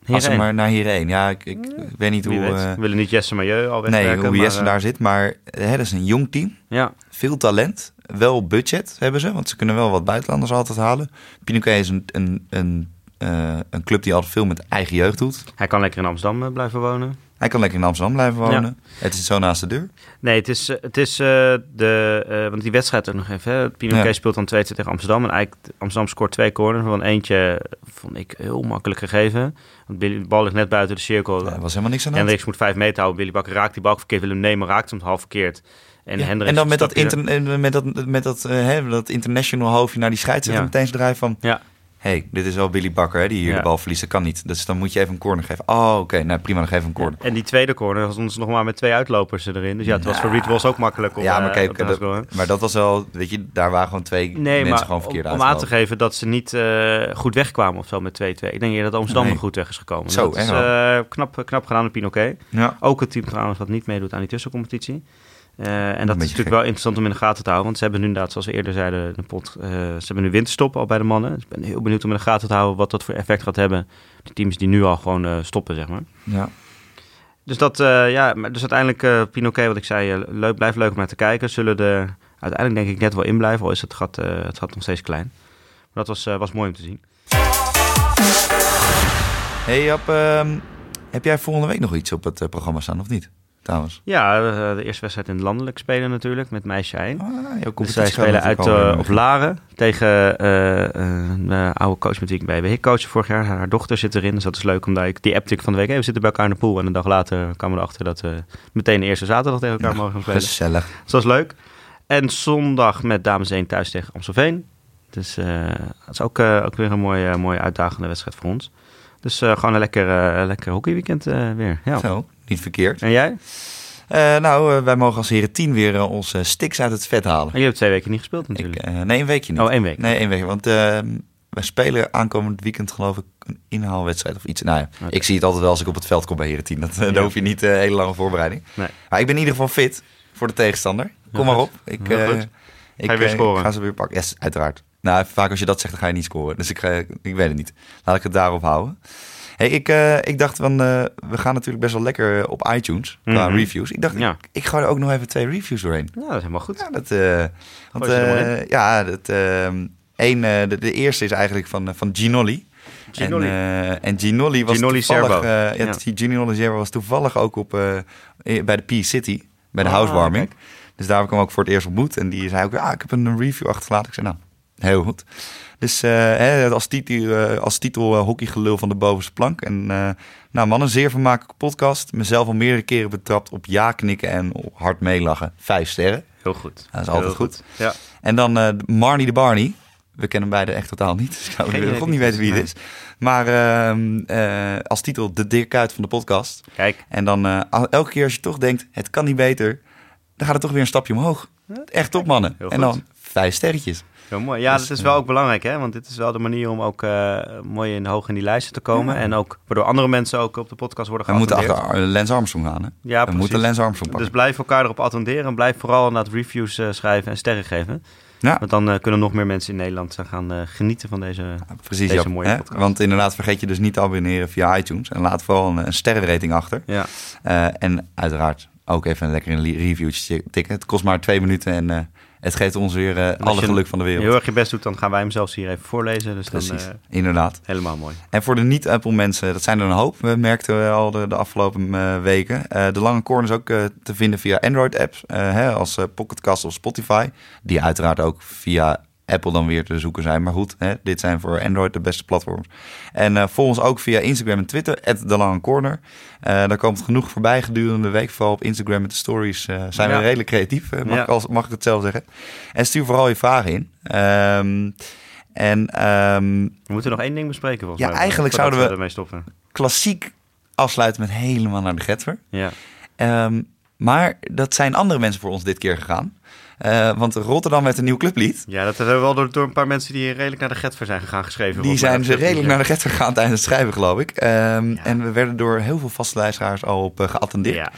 [0.08, 1.08] Als ze maar naar hierheen.
[1.08, 1.58] Ja, ik, ik,
[1.97, 2.60] weet niet Wie hoe, weet.
[2.60, 4.22] eh, We willen niet Jesse Majeu al nee, wegwerken.
[4.26, 4.99] hoe maar, Jesse eh, daar zit.
[4.99, 6.56] Maar hè, dat is een jong team.
[6.70, 7.93] Ja, Veel talent.
[8.01, 9.32] Wel budget hebben ze.
[9.34, 11.10] Want ze kunnen wel wat buitenlanders altijd halen.
[11.43, 12.93] Pinoquet is een, een, een,
[13.24, 15.43] eh, een club die altijd veel met eigen jeugd doet.
[15.55, 17.15] hij kan lekker in Amsterdam eh, blijven wonen.
[17.38, 18.80] Hij kan lekker in Amsterdam blijven wonen.
[18.99, 19.89] Het is zo naast de deur.
[20.19, 22.47] Nee, het is, eh, het is de...
[22.49, 23.53] want die wedstrijd ook nog even.
[23.53, 23.69] Hè.
[23.69, 24.13] Pinoquet Ja.
[24.13, 25.24] speelt dan 2 tegen Amsterdam.
[25.24, 26.86] En eigenlijk Amsterdam scoort twee corners.
[26.86, 29.55] Van eentje vond ik heel makkelijk gegeven.
[29.88, 31.45] Want Billy, de bal ligt net buiten de cirkel.
[31.51, 32.30] Er was helemaal niks aan de hand.
[32.30, 33.17] Hendricks moet vijf meter houden.
[33.17, 34.21] Billy Bakker raakt die bal verkeerd.
[34.21, 35.61] Willem nemen raakt hem half verkeerd.
[36.05, 39.71] En, Ja, Hendricks en dan met dat, inter, met dat, met dat, hè, dat international
[39.74, 40.69] hoofdje naar die scheidsrechter Ja.
[40.74, 41.38] meteen draaien van...
[41.39, 41.61] Ja.
[42.04, 43.58] Hey, dit is wel Billy Bakker hè, die hier Ja.
[43.58, 44.01] de bal verliest.
[44.01, 44.47] Dat kan niet.
[44.47, 45.64] Dus dan moet je even een corner geven.
[45.68, 46.24] Oh, oké.
[46.24, 46.60] Nou, prima.
[46.60, 47.20] Dan geef een corner.
[47.22, 49.78] En die tweede corner was ons nog maar met twee uitlopers erin.
[49.78, 51.78] Dus ja, het was voor Reed Walls ook makkelijk om ja, maar eh, kijk, op
[51.99, 53.06] dat- maar dat was wel...
[53.12, 55.41] Weet je, daar waren gewoon twee Nee, mensen maar gewoon om, verkeerd om uit.
[55.41, 58.26] aan te geven dat ze niet eh, goed wegkwamen of zo met 2-2.
[58.54, 59.34] Ik denk dat Amsterdam Nee.
[59.34, 60.12] er goed weg is gekomen.
[60.12, 62.41] Zo, dat is eh, knap, knap gedaan door Pinoquet.
[62.49, 62.78] Ja.
[62.80, 65.04] Ook het team trouwens wat niet meedoet aan die tussencompetitie.
[65.56, 66.49] Eh, en dat is natuurlijk gek.
[66.49, 67.66] wel interessant om in de gaten te houden.
[67.66, 70.32] Want ze hebben nu inderdaad, zoals we eerder zeiden, de pot, eh, ze hebben nu
[70.32, 71.34] winterstop al bij de mannen.
[71.34, 73.43] Dus ik ben heel benieuwd om in de gaten te houden wat dat voor effect
[73.43, 73.88] gaat hebben.
[74.24, 76.04] Die teams die nu al gewoon eh, stoppen, zeg maar.
[76.24, 76.49] ja.
[77.45, 81.16] Dus dat, ja, dus uiteindelijk Pinoquet, wat ik zei, leuk, blijft leuk om naar te
[81.16, 81.49] kijken.
[81.49, 84.74] Zullen er uiteindelijk denk ik net wel in blijven, al is het gat, het gat
[84.74, 85.32] nog steeds klein.
[85.93, 87.01] Maar dat was, was mooi om te zien.
[89.66, 90.58] Hey Jap, ehm,
[91.10, 93.30] heb jij volgende week nog iets op het programma staan of niet?
[93.64, 94.01] Trouwens.
[94.03, 97.20] Ja, eh, de eerste wedstrijd in het landelijk spelen natuurlijk, met meisje 1.
[97.20, 102.39] Ah, Dus zij spelen uit eh, op Laren tegen eh, een oude coach met wie
[102.39, 103.45] ik bij BWH coach vorig jaar.
[103.45, 104.86] Haar dochter zit erin, dus dat is leuk.
[104.86, 106.59] Omdat ik die appte ik van de week, hey, we zitten bij elkaar in de
[106.59, 106.80] pool.
[106.80, 109.95] En een dag later kwamen we erachter dat we meteen de eerste zaterdag tegen elkaar
[109.95, 110.41] mogen spelen.
[110.41, 110.86] Gezellig.
[111.03, 111.55] Dus dat is leuk.
[112.07, 114.66] En zondag met dames 1 thuis tegen Amstelveen.
[115.09, 118.72] Dus dat is ook, ook weer een mooie, mooie uitdagende wedstrijd voor ons.
[119.20, 120.05] Dus gewoon een lekker,
[120.45, 121.82] lekker hockeyweekend eh, weer.
[121.86, 121.97] Ja.
[121.97, 123.01] Zo, niet verkeerd.
[123.01, 123.36] En jij?
[124.08, 127.24] Eh, nou, eh, wij mogen als heren 10 weer eh, onze sticks uit het vet
[127.24, 127.54] halen.
[127.54, 128.82] En je hebt twee weken niet gespeeld Ik, natuurlijk.
[128.82, 129.62] eh, nee, een weekje niet.
[129.62, 129.97] oh, één week.
[129.97, 130.45] Nee, één week.
[130.45, 134.62] Want wij spelen aankomend weekend geloof ik een inhaalwedstrijd of iets.
[134.62, 136.64] Nou ja, ik zie het altijd wel als ik op het veld kom bij heren
[136.64, 136.80] 10.
[136.80, 137.12] Dat, Ja.
[137.12, 138.64] Dan hoef je niet hele lange voorbereiding.
[138.74, 138.88] Nee.
[139.10, 141.12] Maar ik ben in ieder geval fit voor de tegenstander.
[141.34, 141.72] Kom maar op.
[141.86, 142.08] Ik, ik,
[143.06, 143.64] Ga je weer scoren?
[143.64, 144.16] ga ze weer pakken.
[144.18, 144.84] Yes, uiteraard.
[145.01, 146.56] Nou, vaak als je dat zegt, dan ga je niet scoren.
[146.58, 146.89] Dus ik, ga,
[147.22, 147.74] ik weet het niet.
[148.04, 148.97] Laat ik het daarop houden.
[149.56, 153.20] Hey, ik, eh, ik dacht van, eh, we gaan natuurlijk best wel lekker op iTunes
[153.26, 153.58] qua Mhm.
[153.58, 153.91] reviews.
[153.91, 154.30] Ik dacht, Ja.
[154.32, 156.10] ik, ik ga er ook nog even twee reviews doorheen.
[156.14, 156.80] Ja, dat is helemaal goed.
[156.80, 157.45] Ja, dat, eh,
[157.91, 159.30] want, eh, ja, dat,
[160.16, 162.68] één, eh, de, de eerste is eigenlijk van, eh, van Ginolli.
[163.12, 163.45] Ginolli.
[163.45, 165.41] En, eh, en Ginolli was Ginolli toevallig...
[165.41, 165.93] Eh, ja, Ja.
[166.16, 169.41] Ginolli Serbo was toevallig ook op, eh, eh, bij de P-City,
[169.72, 170.47] bij de Ah, housewarming.
[170.47, 170.60] kijk.
[170.95, 172.18] Dus daar heb ik hem ook voor het eerst ontmoet.
[172.18, 174.08] En die zei ook, ah, ik heb een review achtergelaten.
[174.08, 174.38] Ik zei, nou,
[174.80, 175.24] heel goed.
[175.84, 179.62] Dus hè, als titel, eh, als titel eh, hockeygelul van de bovenste plank.
[179.62, 179.86] En
[180.52, 182.14] nou man, een zeer vermakelijke podcast.
[182.14, 185.54] Mezelf al meerdere keren betrapt op ja knikken en hard meelachen.
[185.58, 186.24] Vijf sterren.
[186.44, 186.88] Heel goed.
[186.92, 187.64] Dat is altijd Heel goed.
[187.76, 187.94] Ja.
[188.22, 189.74] En dan Marnie de Barney.
[190.16, 191.30] We kennen hem beiden echt totaal niet.
[191.30, 192.74] Dus ik zou God idee niet weten wie het is.
[193.20, 196.62] Maar ehm, eh, als titel de Dirk Kuyt van de podcast.
[196.76, 197.46] Kijk, En dan
[197.90, 199.82] elke keer als je toch denkt, het kan niet beter.
[200.36, 201.50] Dan gaat het toch weer een stapje omhoog.
[201.86, 202.56] Echt top mannen.
[202.70, 204.04] En dan vijf sterretjes.
[204.30, 204.61] Heel mooi.
[204.61, 205.78] Ja, Dus, dat is eh, wel ook belangrijk, hè?
[205.80, 208.74] Want dit is wel de manier om ook eh, mooi in, hoog in die lijsten
[208.74, 209.15] te komen.
[209.15, 209.21] Ja.
[209.21, 211.88] En ook waardoor andere mensen ook op de podcast worden We moeten geattendeerd.
[211.89, 212.84] achter Lens Armstrong gaan.
[212.84, 212.89] Hè?
[213.01, 213.39] Ja, we precies.
[213.39, 214.19] moeten Lens Armstrong pakken.
[214.32, 218.03] Dus blijf elkaar erop attenderen en blijf vooral inderdaad reviews eh, schrijven en sterren geven.
[218.39, 221.55] ja, Want dan eh, kunnen nog meer mensen in Nederland gaan eh, genieten van deze...
[221.84, 222.09] precies.
[222.09, 222.80] deze mooie podcast.
[222.80, 225.09] Want inderdaad, vergeet je dus niet te abonneren via iTunes.
[225.09, 226.84] En laat vooral een, een sterrenrating achter.
[226.86, 227.05] Ja,
[227.41, 230.74] Eh, en uiteraard ook even een lekker een reviewtje tikken.
[230.74, 231.99] Het kost maar twee minuten en eh,
[232.44, 234.24] het geeft ons weer eh, als alle je geluk van de wereld.
[234.24, 236.36] heel erg je best doet, dan gaan wij hem zelfs hier even voorlezen.
[236.36, 237.60] Dus Precies, dan eh, inderdaad.
[237.64, 238.16] helemaal mooi.
[238.30, 241.28] En voor de niet-Apple mensen, dat zijn er een hoop, we merkten we al de,
[241.28, 242.68] de afgelopen eh, weken.
[242.68, 246.04] Eh, de lange corner is ook eh, te vinden via Android-apps, eh, hè, als eh,
[246.16, 247.30] Pocketcast of Spotify.
[247.64, 250.43] Die uiteraard ook via Apple dan weer te zoeken zijn.
[250.43, 252.67] Maar goed, hè, dit zijn voor Android de beste platforms.
[253.13, 254.97] En eh volg ons ook via Instagram en Twitter,
[255.38, 255.99] lange corner.
[256.39, 258.30] Eh, daar komt genoeg voorbij gedurende de week.
[258.30, 260.17] Vooral op Instagram met de stories eh, zijn Ja.
[260.17, 261.21] we redelijk creatief, mag, Ja.
[261.21, 262.24] ik als, mag ik het zelf zeggen.
[262.74, 263.89] En stuur vooral je vragen in.
[264.03, 264.89] Ehm,
[265.53, 268.19] en ehm, We moeten nog één ding bespreken volgens Ja, mij.
[268.19, 269.43] eigenlijk zouden we- ermee stoppen.
[269.71, 270.32] klassiek
[270.76, 272.38] afsluiten met helemaal naar de Getver.
[272.49, 272.71] Ja.
[273.15, 273.61] Ehm,
[273.97, 276.34] maar dat zijn andere mensen voor ons dit keer gegaan.
[276.84, 278.64] Eh, want Rotterdam werd een nieuw clublied.
[278.68, 281.06] ja, dat hebben we wel door, door een paar mensen die redelijk naar de Getver
[281.06, 281.82] zijn gegaan geschreven.
[281.82, 284.32] Die zijn ze Dat redelijk naar de Getver gegaan tijdens het schrijven, geloof ik.
[284.32, 284.52] Ehm,
[284.92, 285.04] Ja.
[285.04, 287.76] En we werden door heel veel vaste luisteraars al op eh, geattendeerd.
[287.76, 287.92] Ja.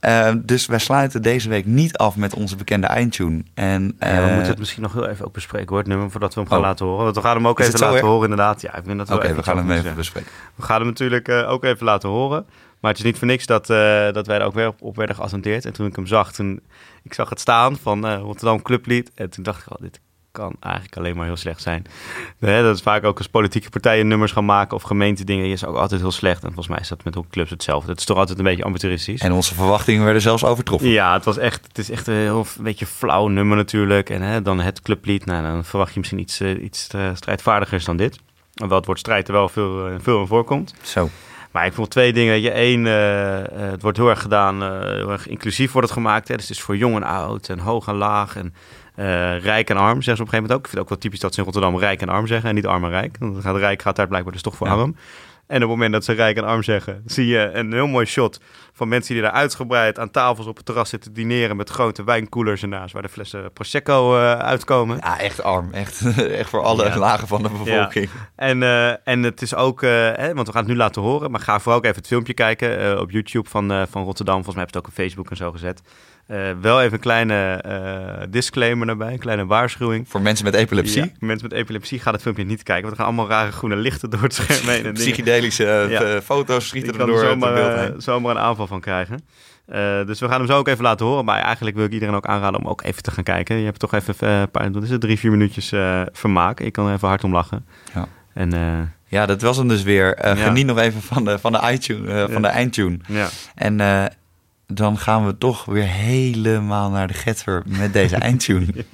[0.00, 3.42] Ehm, dus wij sluiten deze week niet af met onze bekende eindtune.
[3.54, 6.10] En, Ja, we eh, moeten het misschien nog heel even ook bespreken hoor, het nummer,
[6.10, 6.64] voordat we hem gaan Oh.
[6.64, 7.04] laten horen.
[7.04, 8.04] Want we gaan hem ook Is even laten erg?
[8.06, 8.60] horen inderdaad.
[8.60, 10.30] Ja, ik vind dat Oké, we gaan hem even bespreken.
[10.54, 12.46] We gaan hem natuurlijk ook even laten horen.
[12.80, 14.96] Maar het is niet voor niks dat, eh, dat wij er ook weer op, op
[14.96, 15.64] werden geattendeerd.
[15.64, 16.60] En toen ik hem zag, toen,
[17.02, 19.10] ik zag het staan van eh, Rotterdam Clublied.
[19.14, 20.00] En toen dacht ik, oh, dit
[20.30, 21.84] kan eigenlijk alleen maar heel slecht zijn.
[22.38, 26.00] Dat is vaak ook als politieke partijen nummers gaan maken of gemeentedingen, is ook altijd
[26.00, 26.42] heel slecht.
[26.42, 27.90] En volgens mij is dat met clubs hetzelfde.
[27.90, 29.20] Het is toch altijd een beetje amateuristisch.
[29.20, 30.88] En onze verwachtingen werden zelfs overtroffen.
[30.88, 34.10] Ja, het was echt, het is echt een heel een beetje flauw nummer natuurlijk.
[34.10, 37.84] En hè, dan het clublied, nou, dan verwacht je misschien iets, uh, iets uh, strijdvaardigers
[37.84, 38.18] dan dit.
[38.54, 40.74] Wel, het woord strijd er wel veel, uh, veel in voorkomt.
[40.82, 41.10] Zo.
[41.50, 42.40] Maar ik vond twee dingen.
[42.40, 46.28] Je één, uh, het wordt heel erg gedaan, uh, heel erg inclusief wordt het gemaakt.
[46.28, 46.34] Hè?
[46.34, 48.54] Dus het is voor jong en oud en hoog en laag en
[48.96, 50.58] uh, rijk en arm, zeggen ze op een gegeven moment ook.
[50.58, 52.54] Ik vind het ook wel typisch dat ze in Rotterdam rijk en arm zeggen en
[52.54, 53.16] niet arm en rijk.
[53.18, 54.72] Want gaat rijk gaat daar blijkbaar dus toch voor ja.
[54.72, 54.96] arm.
[55.46, 58.06] En op het moment dat ze rijk en arm zeggen, zie je een heel mooi
[58.06, 58.40] shot
[58.78, 62.62] van mensen die daar uitgebreid aan tafels op het terras zitten dineren met grote wijnkoelers
[62.62, 64.96] ernaast waar de flessen Prosecco uh, uitkomen.
[64.96, 65.72] Ja, echt arm.
[65.72, 66.98] Echt, echt voor alle ja.
[66.98, 68.08] lagen van de bevolking.
[68.14, 68.30] Ja.
[68.36, 71.30] En, uh, en het is ook, uh, hè, want we gaan het nu laten horen,
[71.30, 74.34] maar ga vooral ook even het filmpje kijken op YouTube van, van Rotterdam.
[74.34, 75.82] Volgens mij heb je het ook op Facebook en zo gezet.
[76.30, 80.08] Uh, wel even een kleine uh, disclaimer erbij, een kleine waarschuwing.
[80.08, 81.02] Voor mensen met epilepsie?
[81.02, 83.76] Ja, mensen met epilepsie gaan het filmpje niet kijken, want er gaan allemaal rare groene
[83.76, 84.84] lichten door het scherm heen.
[84.84, 86.20] En Psychedelische ja.
[86.20, 88.02] foto's schieten er door zomaar, het beeld heen.
[88.02, 89.20] Zomaar een aanval van krijgen.
[89.68, 91.24] Uh, dus we gaan hem zo ook even laten horen.
[91.24, 93.56] Maar eigenlijk wil ik iedereen ook aanraden om ook even te gaan kijken.
[93.56, 95.68] Je hebt toch even een paar, wat is het, drie, vier minuutjes
[96.12, 96.62] vermaak.
[96.62, 97.66] Je kan even hard om lachen.
[97.94, 98.08] Ja.
[98.34, 98.50] En,
[99.06, 100.18] ja, dat was hem dus weer.
[100.22, 100.34] Ja.
[100.34, 102.98] Geniet nog even van de, van de, iTunes, van de eindtune.
[103.06, 103.28] Ja.
[103.54, 103.76] En
[104.66, 108.66] dan gaan we toch weer helemaal naar de getver met deze eindtune.